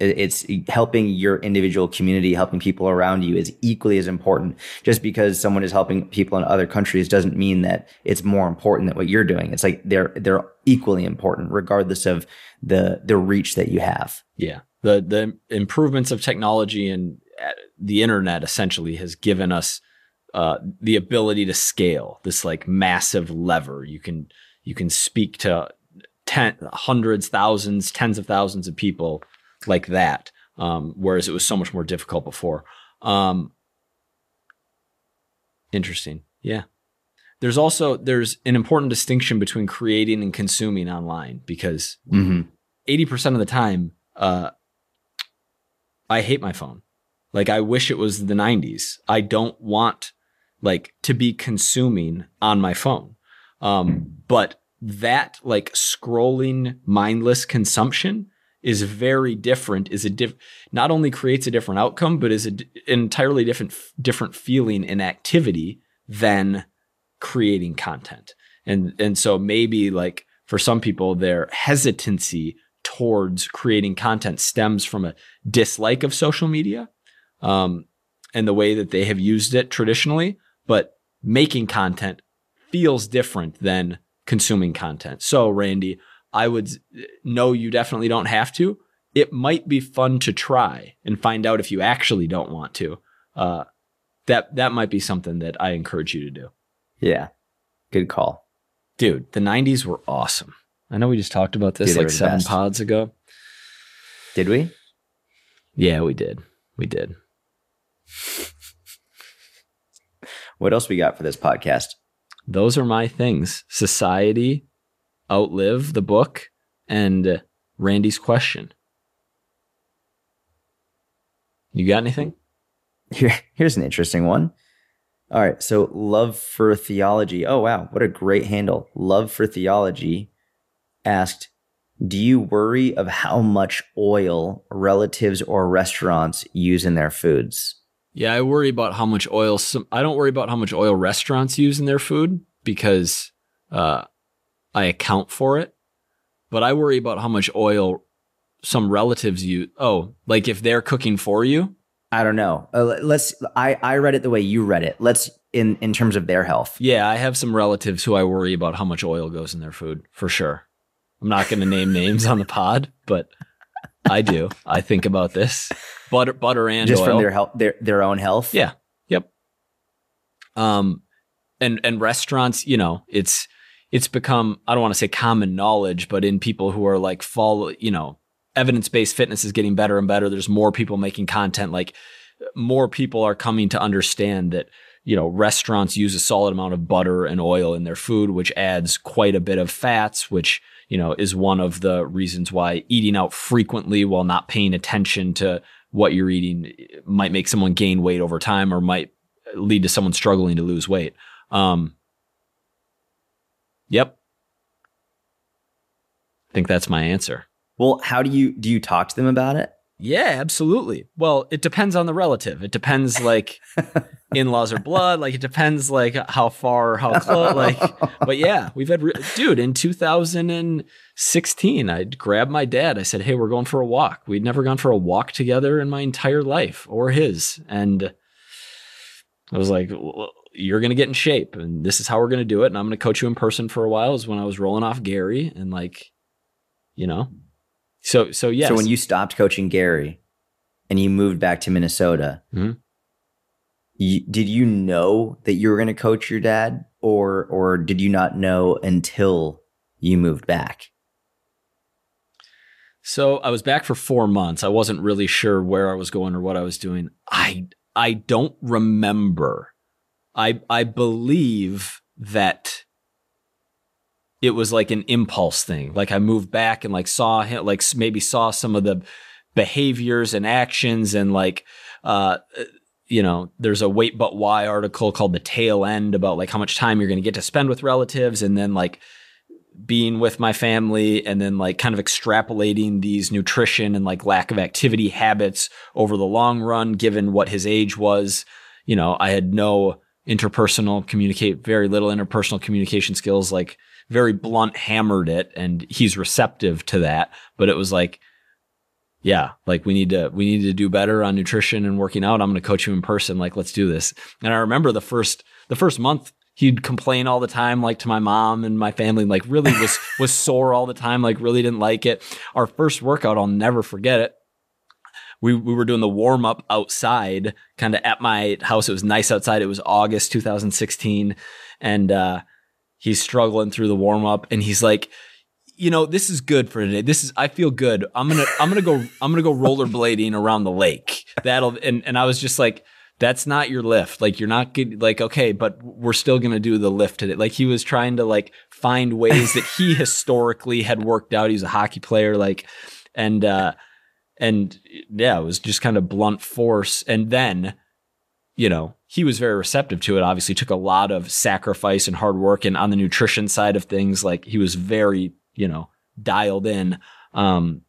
[0.00, 4.56] It's helping your individual community, helping people around you is equally as important.
[4.84, 8.88] Just because someone is helping people in other countries doesn't mean that it's more important
[8.88, 9.52] than what you're doing.
[9.52, 12.26] It's like they're they're equally important, regardless of
[12.62, 14.22] the the reach that you have.
[14.36, 14.60] Yeah.
[14.82, 19.80] The the improvements of technology and uh, the internet essentially has given us
[20.34, 23.84] uh, the ability to scale this like massive lever.
[23.84, 24.28] You can
[24.62, 25.68] you can speak to
[26.26, 29.22] ten, hundreds, thousands, tens of thousands of people
[29.66, 30.30] like that.
[30.56, 32.64] Um, whereas it was so much more difficult before.
[33.00, 33.52] Um,
[35.72, 36.22] interesting.
[36.42, 36.64] Yeah.
[37.40, 42.42] there's also there's an important distinction between creating and consuming online because hmm
[42.88, 44.50] 80% of the time uh
[46.08, 46.82] I hate my phone.
[47.32, 48.94] Like I wish it was the 90s.
[49.06, 50.12] I don't want
[50.60, 53.16] like to be consuming on my phone.
[53.60, 58.26] Um but that like scrolling mindless consumption
[58.62, 60.34] is very different is a diff
[60.72, 65.00] not only creates a different outcome but is a d- entirely different different feeling and
[65.02, 66.64] activity than
[67.20, 68.34] creating content.
[68.66, 75.04] And and so maybe like for some people their hesitancy towards creating content stems from
[75.04, 75.14] a
[75.48, 76.88] dislike of social media
[77.42, 77.84] um,
[78.34, 80.38] and the way that they have used it traditionally
[80.68, 80.92] but
[81.24, 82.22] making content
[82.70, 85.98] feels different than consuming content so randy
[86.32, 86.68] i would
[87.24, 88.78] know you definitely don't have to
[89.14, 92.98] it might be fun to try and find out if you actually don't want to
[93.34, 93.64] uh,
[94.26, 96.48] that that might be something that i encourage you to do
[97.00, 97.28] Yeah.
[97.90, 98.46] Good call.
[98.98, 100.52] Dude, the 90s were awesome.
[100.90, 102.48] I know we just talked about this Dude, like seven best.
[102.48, 103.12] pods ago.
[104.34, 104.70] Did we?
[105.74, 106.40] Yeah, we did.
[106.76, 107.14] We did.
[110.58, 111.94] What else we got for this podcast?
[112.46, 114.66] Those are my things Society,
[115.30, 116.48] Outlive, the book,
[116.88, 117.42] and
[117.78, 118.72] Randy's question.
[121.72, 122.34] You got anything?
[123.10, 124.52] Here, here's an interesting one.
[125.30, 125.62] All right.
[125.62, 127.46] So, Love for Theology.
[127.46, 127.88] Oh, wow.
[127.90, 128.88] What a great handle.
[128.94, 130.32] Love for Theology
[131.04, 131.48] asked
[132.04, 137.77] Do you worry of how much oil relatives or restaurants use in their foods?
[138.18, 139.58] Yeah, I worry about how much oil.
[139.58, 143.30] Some I don't worry about how much oil restaurants use in their food because
[143.70, 144.06] uh,
[144.74, 145.72] I account for it.
[146.50, 148.02] But I worry about how much oil
[148.64, 149.68] some relatives use.
[149.78, 151.76] Oh, like if they're cooking for you.
[152.10, 152.68] I don't know.
[152.74, 153.34] Uh, let- let's.
[153.54, 154.96] I I read it the way you read it.
[154.98, 156.76] Let's in in terms of their health.
[156.80, 159.70] Yeah, I have some relatives who I worry about how much oil goes in their
[159.70, 160.64] food for sure.
[161.22, 163.28] I'm not going to name names on the pod, but
[164.08, 164.48] I do.
[164.66, 165.70] I think about this
[166.10, 167.06] butter, butter and just oil.
[167.06, 168.54] from their health, their their own health.
[168.54, 168.72] Yeah.
[169.08, 169.30] Yep.
[170.56, 171.02] Um,
[171.60, 173.48] and and restaurants, you know, it's
[173.90, 177.22] it's become I don't want to say common knowledge, but in people who are like
[177.22, 178.18] follow, you know,
[178.56, 180.28] evidence based fitness is getting better and better.
[180.28, 181.72] There's more people making content.
[181.72, 181.94] Like
[182.54, 184.68] more people are coming to understand that
[185.04, 188.52] you know restaurants use a solid amount of butter and oil in their food, which
[188.56, 192.84] adds quite a bit of fats, which you know is one of the reasons why
[192.88, 196.72] eating out frequently while not paying attention to what you're eating
[197.04, 199.10] might make someone gain weight over time or might
[199.54, 201.14] lead to someone struggling to lose weight.
[201.50, 201.94] Um,
[203.88, 204.18] yep.
[206.50, 207.44] I think that's my answer.
[207.78, 208.68] Well, how do you do?
[208.68, 209.72] You talk to them about it?
[210.00, 211.06] Yeah, absolutely.
[211.16, 212.62] Well, it depends on the relative.
[212.62, 213.58] It depends like
[214.34, 215.18] in-laws or blood.
[215.18, 217.56] Like it depends like how far, how close.
[217.56, 217.80] Like,
[218.20, 221.90] but yeah, we've had re- dude in 2016.
[221.90, 222.96] I grabbed my dad.
[222.96, 225.80] I said, "Hey, we're going for a walk." We'd never gone for a walk together
[225.80, 227.58] in my entire life, or his.
[227.68, 228.14] And
[229.52, 232.44] I was like, well, "You're gonna get in shape, and this is how we're gonna
[232.44, 234.14] do it." And I'm gonna coach you in person for a while.
[234.14, 236.12] Is when I was rolling off Gary, and like,
[236.94, 237.30] you know,
[238.00, 238.68] so so yes.
[238.68, 240.20] So when you stopped coaching Gary
[240.90, 242.78] and you moved back to Minnesota, Mhm.
[243.94, 248.00] you, did you know that you were going to coach your dad, or or did
[248.00, 249.62] you not know until
[249.98, 250.86] you moved back?
[253.02, 254.62] So I was back for four months.
[254.62, 257.10] I wasn't really sure where I was going or what I was doing.
[257.30, 259.72] I I don't remember.
[260.34, 262.84] I I believe that
[264.40, 265.94] it was like an impulse thing.
[265.94, 269.02] Like I moved back and like saw him, like maybe saw some of the
[269.54, 271.64] behaviors and actions and like
[272.04, 272.38] uh
[273.10, 276.58] you know, there's a wait but why article called the tail end about like how
[276.58, 279.00] much time you're going to get to spend with relatives and then like
[279.86, 284.50] being with my family and then like kind of extrapolating these nutrition and like lack
[284.50, 288.44] of activity habits over the long run given what his age was
[288.86, 293.78] you know i had no interpersonal communicate very little interpersonal communication skills like
[294.10, 297.30] very blunt hammered it and he's receptive to that.
[297.56, 298.20] But it was like
[299.22, 302.40] yeah like we need to we need to do better on nutrition and working out.
[302.40, 303.38] I'm going to coach you in person.
[303.38, 304.14] Like let's do this.
[304.42, 308.08] And i remember the first the first month he'd complain all the time like to
[308.08, 311.62] my mom and my family like really was was sore all the time like really
[311.62, 312.22] didn't like it.
[312.54, 314.34] Our first workout i'll never forget it.
[315.40, 318.88] We, we were doing the warm up outside kind of at my house.
[318.88, 319.62] It was nice outside.
[319.62, 321.36] It was august 2016
[321.80, 322.40] and uh
[322.98, 325.08] he's struggling through the warm up and he's like
[325.76, 328.68] you know this is good for today this is i feel good i'm gonna i'm
[328.68, 332.58] gonna go i'm gonna go rollerblading around the lake that'll and, and i was just
[332.58, 332.84] like
[333.18, 334.20] that's not your lift.
[334.20, 335.02] Like you're not good.
[335.02, 337.34] Like okay, but we're still gonna do the lift today.
[337.34, 341.50] Like he was trying to like find ways that he historically had worked out.
[341.50, 342.66] He's a hockey player, like,
[343.14, 343.74] and uh,
[344.38, 344.78] and
[345.10, 347.02] yeah, it was just kind of blunt force.
[347.02, 347.74] And then,
[348.58, 350.22] you know, he was very receptive to it.
[350.22, 352.64] Obviously, took a lot of sacrifice and hard work.
[352.64, 355.90] And on the nutrition side of things, like he was very, you know,
[356.20, 356.98] dialed in.
[357.32, 357.82] Um,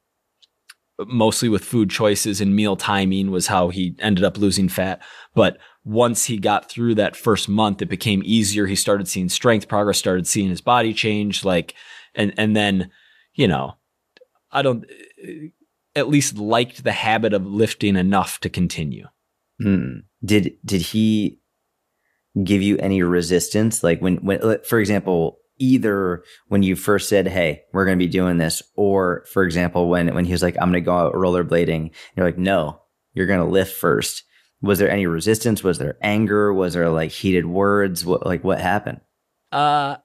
[1.08, 5.02] mostly with food choices and meal timing was how he ended up losing fat.
[5.34, 8.68] But once he got through that first month, it became easier.
[8.68, 11.74] He started seeing strength progress, started seeing his body change, like,
[12.14, 12.92] and, and then,
[13.34, 13.74] you know,
[14.52, 14.86] I don't,
[15.96, 19.08] at least liked the habit of lifting enough to continue.
[19.62, 20.00] Hmm.
[20.24, 21.40] Did, did he
[22.44, 23.84] give you any resistance?
[23.84, 28.12] Like when, when, for example, either when you first said, Hey, we're going to be
[28.12, 31.14] doing this, or for example, when, when he was like, I'm going to go out
[31.14, 32.82] rollerblading, you're like, no,
[33.14, 34.24] you're going to lift first.
[34.62, 35.64] Was there any resistance?
[35.64, 36.54] Was there anger?
[36.54, 38.06] Was there like heated words?
[38.06, 39.02] What, like what happened?
[39.52, 39.98] Uh,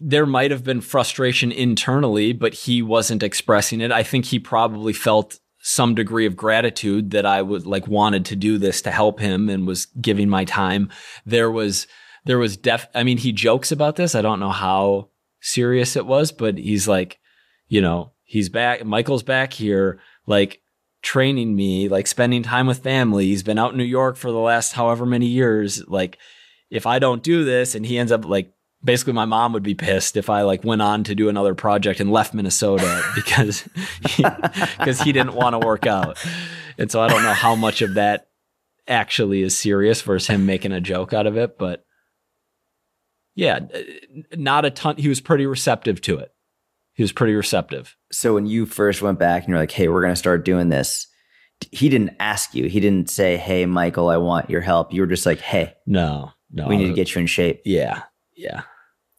[0.00, 3.90] there might have been frustration internally, but he wasn't expressing it.
[3.90, 5.38] I think he probably felt
[5.68, 9.48] some degree of gratitude that I was like wanted to do this to help him
[9.48, 10.90] and was giving my time.
[11.24, 11.88] There was,
[12.24, 14.14] there was def, I mean, he jokes about this.
[14.14, 15.08] I don't know how
[15.40, 17.18] serious it was, but he's like,
[17.66, 18.84] you know, he's back.
[18.84, 20.62] Michael's back here, like
[21.02, 23.26] training me, like spending time with family.
[23.26, 25.84] He's been out in New York for the last however many years.
[25.88, 26.16] Like,
[26.70, 28.52] if I don't do this and he ends up like
[28.84, 32.00] basically my mom would be pissed if I like went on to do another project
[32.00, 33.62] and left Minnesota because
[34.02, 36.18] because he, he, didn't want to work out.
[36.78, 38.28] And so I don't know how much of that
[38.86, 41.84] actually is serious versus him making a joke out of it, but
[43.34, 43.60] yeah,
[44.34, 44.96] not a ton.
[44.96, 46.32] He was pretty receptive to it.
[46.94, 47.94] He was pretty receptive.
[48.10, 50.70] So when you first went back and you're like, "Hey, we're going to start doing
[50.70, 51.06] this,"
[51.70, 52.68] he didn't ask you.
[52.68, 56.30] He didn't say, "Hey, Michael, I want your help." You were just like, "Hey, no,
[56.50, 58.04] no, we need to get you in shape." Yeah,
[58.36, 58.62] yeah.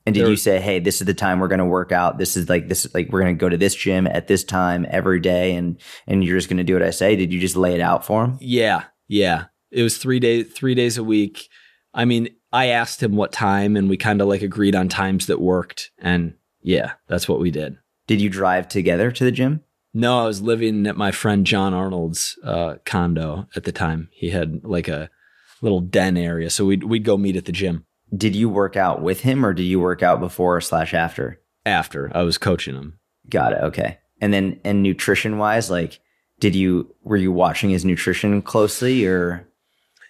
[0.05, 2.17] And did there, you say, "Hey, this is the time we're going to work out.
[2.17, 4.43] This is like this is like we're going to go to this gym at this
[4.43, 7.17] time every day, and and you're just going to do what I say"?
[7.17, 8.37] Did you just lay it out for him?
[8.39, 9.45] Yeah, yeah.
[9.69, 11.49] It was three days, three days a week.
[11.93, 15.25] I mean, I asked him what time, and we kind of like agreed on times
[15.27, 17.77] that worked, and yeah, that's what we did.
[18.07, 19.61] Did you drive together to the gym?
[19.93, 24.09] No, I was living at my friend John Arnold's uh, condo at the time.
[24.13, 25.09] He had like a
[25.61, 27.86] little den area, so we'd we'd go meet at the gym.
[28.15, 31.41] Did you work out with him, or did you work out before slash after?
[31.65, 32.99] After I was coaching him.
[33.29, 33.59] Got it.
[33.61, 33.97] Okay.
[34.21, 35.99] And then, and nutrition wise, like,
[36.39, 39.47] did you were you watching his nutrition closely, or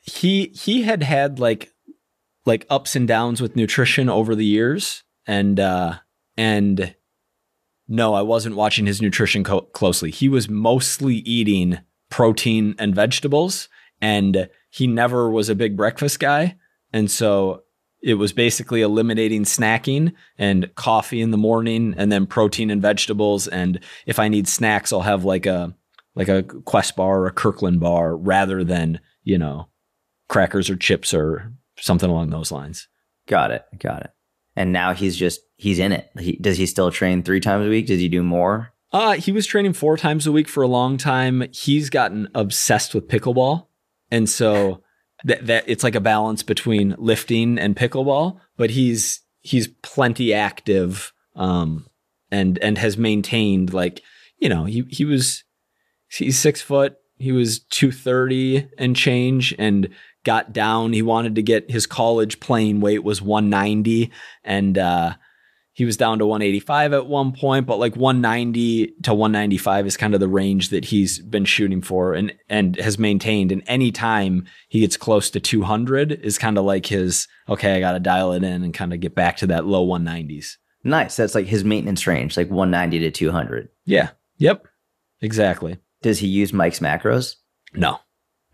[0.04, 1.72] he he had had like
[2.45, 5.95] like ups and downs with nutrition over the years and uh
[6.38, 6.95] and
[7.88, 11.80] no i wasn't watching his nutrition co- closely he was mostly eating
[12.10, 13.68] protein and vegetables
[14.02, 16.56] and he never was a big breakfast guy
[16.93, 17.64] and so
[18.08, 23.47] it was basically eliminating snacking and coffee in the morning and then protein and vegetables
[23.47, 25.76] and if i need snacks i'll have like a
[26.16, 29.68] like a quest bar or a kirkland bar rather than you know
[30.28, 32.88] crackers or chips or something along those lines.
[33.28, 33.66] Got it.
[33.80, 34.12] Got it.
[34.55, 36.10] And now he's just he's in it.
[36.18, 37.88] He, does he still train three times a week?
[37.88, 38.74] Does he do more?
[38.91, 41.43] Uh, he was training four times a week for a long time.
[41.51, 43.68] He's gotten obsessed with pickleball,
[44.10, 44.82] and so
[45.24, 48.39] that that it's like a balance between lifting and pickleball.
[48.55, 51.88] But he's he's plenty active, um,
[52.32, 54.01] and and has maintained like
[54.39, 55.43] you know he he was
[56.07, 56.97] he's six foot.
[57.18, 59.89] He was two thirty and change, and
[60.28, 60.91] got down.
[60.91, 64.11] He wanted to get his college playing weight was 190
[64.43, 65.13] and uh,
[65.78, 70.16] he was down to 185 at one point, but like 190 to 195 is kind
[70.16, 73.52] of the range that he's been shooting for and and has maintained.
[73.52, 77.80] And any time he gets close to 200 is kind of like his okay, I
[77.80, 80.56] got to dial it in and kind of get back to that low 190s.
[80.84, 81.16] Nice.
[81.16, 83.70] That's like his maintenance range, like 190 to 200.
[83.86, 84.10] Yeah.
[84.38, 84.68] Yep.
[85.22, 85.78] Exactly.
[86.02, 87.36] Does he use Mike's macros?
[87.76, 88.00] No.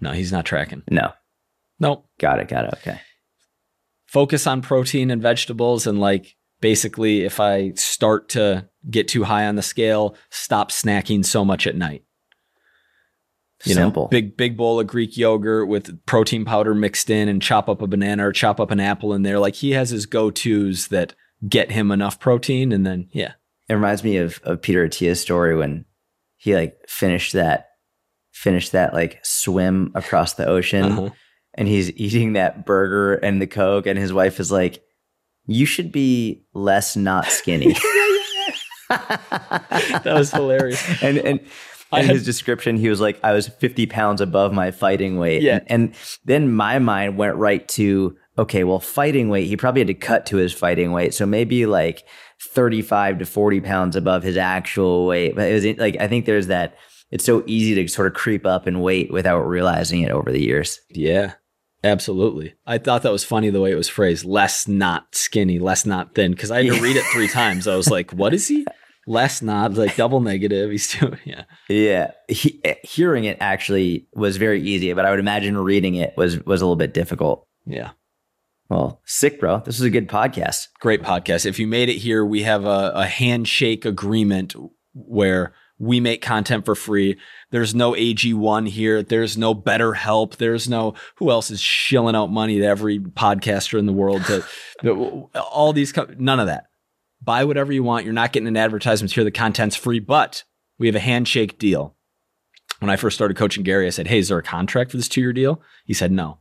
[0.02, 0.84] No, he's not tracking.
[0.92, 1.14] No.
[1.80, 2.06] Nope.
[2.20, 2.50] Got it.
[2.50, 2.74] Got it.
[2.80, 3.00] Okay.
[4.08, 5.88] Focus on protein and vegetables.
[5.88, 11.26] And like basically, if I start to get too high on the scale, stop snacking
[11.26, 12.06] so much at night.
[13.66, 14.04] You Simple.
[14.04, 17.82] know, big big bowl of Greek yogurt with protein powder mixed in, and chop up
[17.82, 19.40] a banana or chop up an apple in there.
[19.40, 21.14] Like he has his go tos that
[21.48, 23.34] get him enough protein, and then yeah.
[23.68, 25.84] It reminds me of of Peter Attia's story when
[26.38, 27.72] he like finished that
[28.32, 30.84] finished that like swim across the ocean.
[30.86, 31.10] Uh-huh
[31.56, 34.84] and he's eating that burger and the Coke, and his wife is like,
[35.46, 37.76] You should be less not skinny.
[38.90, 41.02] that was hilarious.
[41.02, 41.40] And and
[42.02, 45.42] in his description, he was like, I was 50 pounds above my fighting weight.
[45.42, 45.60] Yeah.
[45.68, 49.88] And, and then my mind went right to, okay, well, fighting weight, he probably had
[49.88, 51.14] to cut to his fighting weight.
[51.14, 52.04] So maybe like
[52.42, 55.36] 35 to 40 pounds above his actual weight.
[55.36, 56.76] But it was like, I think there's that,
[57.12, 60.42] it's so easy to sort of creep up in weight without realizing it over the
[60.42, 60.80] years.
[60.90, 61.34] Yeah,
[61.84, 62.54] absolutely.
[62.66, 64.26] I thought that was funny the way it was phrased.
[64.26, 66.32] Less not skinny, less not thin.
[66.32, 67.68] Because I had to read it three times.
[67.68, 68.66] I was like, what is he?
[69.06, 70.72] Less not, like double negative.
[70.72, 71.44] He's doing, yeah.
[71.68, 72.12] Yeah.
[72.30, 76.40] He, eh, hearing it actually was very easy, but I would imagine reading it was,
[76.46, 77.46] was a little bit difficult.
[77.66, 77.92] Yeah.
[78.70, 79.60] Well, sick, bro.
[79.60, 80.70] This was a good podcast.
[80.80, 81.46] Great podcast.
[81.46, 84.56] If you made it here, we have a, a handshake agreement
[84.94, 87.18] where we make content for free.
[87.52, 89.02] There's no AG1 here.
[89.04, 90.38] There's no BetterHelp.
[90.38, 94.46] There's no who else is shilling out money to every podcaster in the world to
[94.84, 94.94] the-
[95.52, 96.66] all these co- none of that.
[97.22, 98.06] Buy whatever you want.
[98.06, 99.24] You're not getting an advertisement here.
[99.24, 100.44] The content's free, but
[100.78, 101.96] we have a handshake deal.
[102.80, 105.08] When I first started coaching Gary, I said, "Hey, is there a contract for this
[105.08, 106.40] two-year deal?" He said, "No."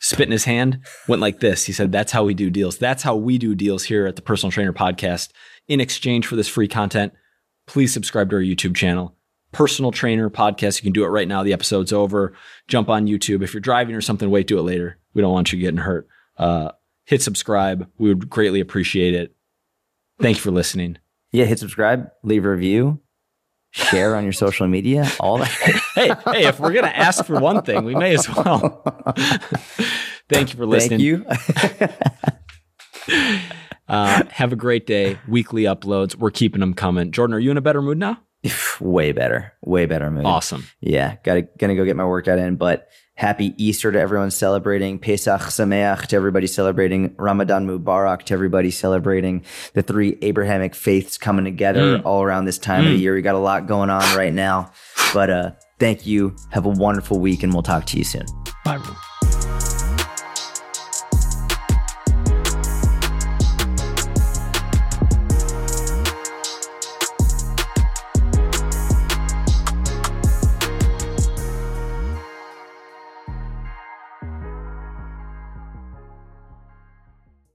[0.00, 1.64] Spit in his hand, went like this.
[1.64, 2.76] He said, "That's how we do deals.
[2.76, 5.30] That's how we do deals here at the Personal Trainer Podcast.
[5.66, 7.14] In exchange for this free content,
[7.66, 9.14] please subscribe to our YouTube channel,
[9.52, 10.80] Personal Trainer Podcast.
[10.80, 11.42] You can do it right now.
[11.42, 12.34] The episode's over.
[12.68, 13.42] Jump on YouTube.
[13.42, 14.98] If you're driving or something, wait, do it later.
[15.14, 16.08] We don't want you getting hurt.
[16.36, 16.72] Uh,
[17.04, 17.88] hit subscribe.
[17.98, 19.34] We would greatly appreciate it.
[20.20, 20.98] Thank you for listening.
[21.32, 23.00] Yeah, hit subscribe, leave a review,
[23.72, 25.50] share on your social media, all that.
[25.94, 28.82] Hey, hey, if we're gonna ask for one thing, we may as well.
[30.28, 31.24] Thank you for listening.
[31.24, 31.80] Thank
[33.08, 33.38] you.
[33.88, 35.18] Uh, have a great day.
[35.28, 36.14] Weekly uploads.
[36.16, 37.10] We're keeping them coming.
[37.12, 38.18] Jordan, are you in a better mood now?
[38.80, 40.26] way better, way better mood.
[40.26, 40.64] Awesome.
[40.80, 42.56] Yeah, got to gonna go get my workout in.
[42.56, 48.70] But happy Easter to everyone celebrating Pesach Sameach to everybody celebrating Ramadan Mubarak to everybody
[48.70, 52.02] celebrating the three Abrahamic faiths coming together Mm.
[52.04, 53.14] all around this time of the year.
[53.14, 54.72] We got a lot going on right now,
[55.14, 56.34] but uh, thank you.
[56.50, 58.26] Have a wonderful week, and we'll talk to you soon.
[58.64, 58.78] Bye.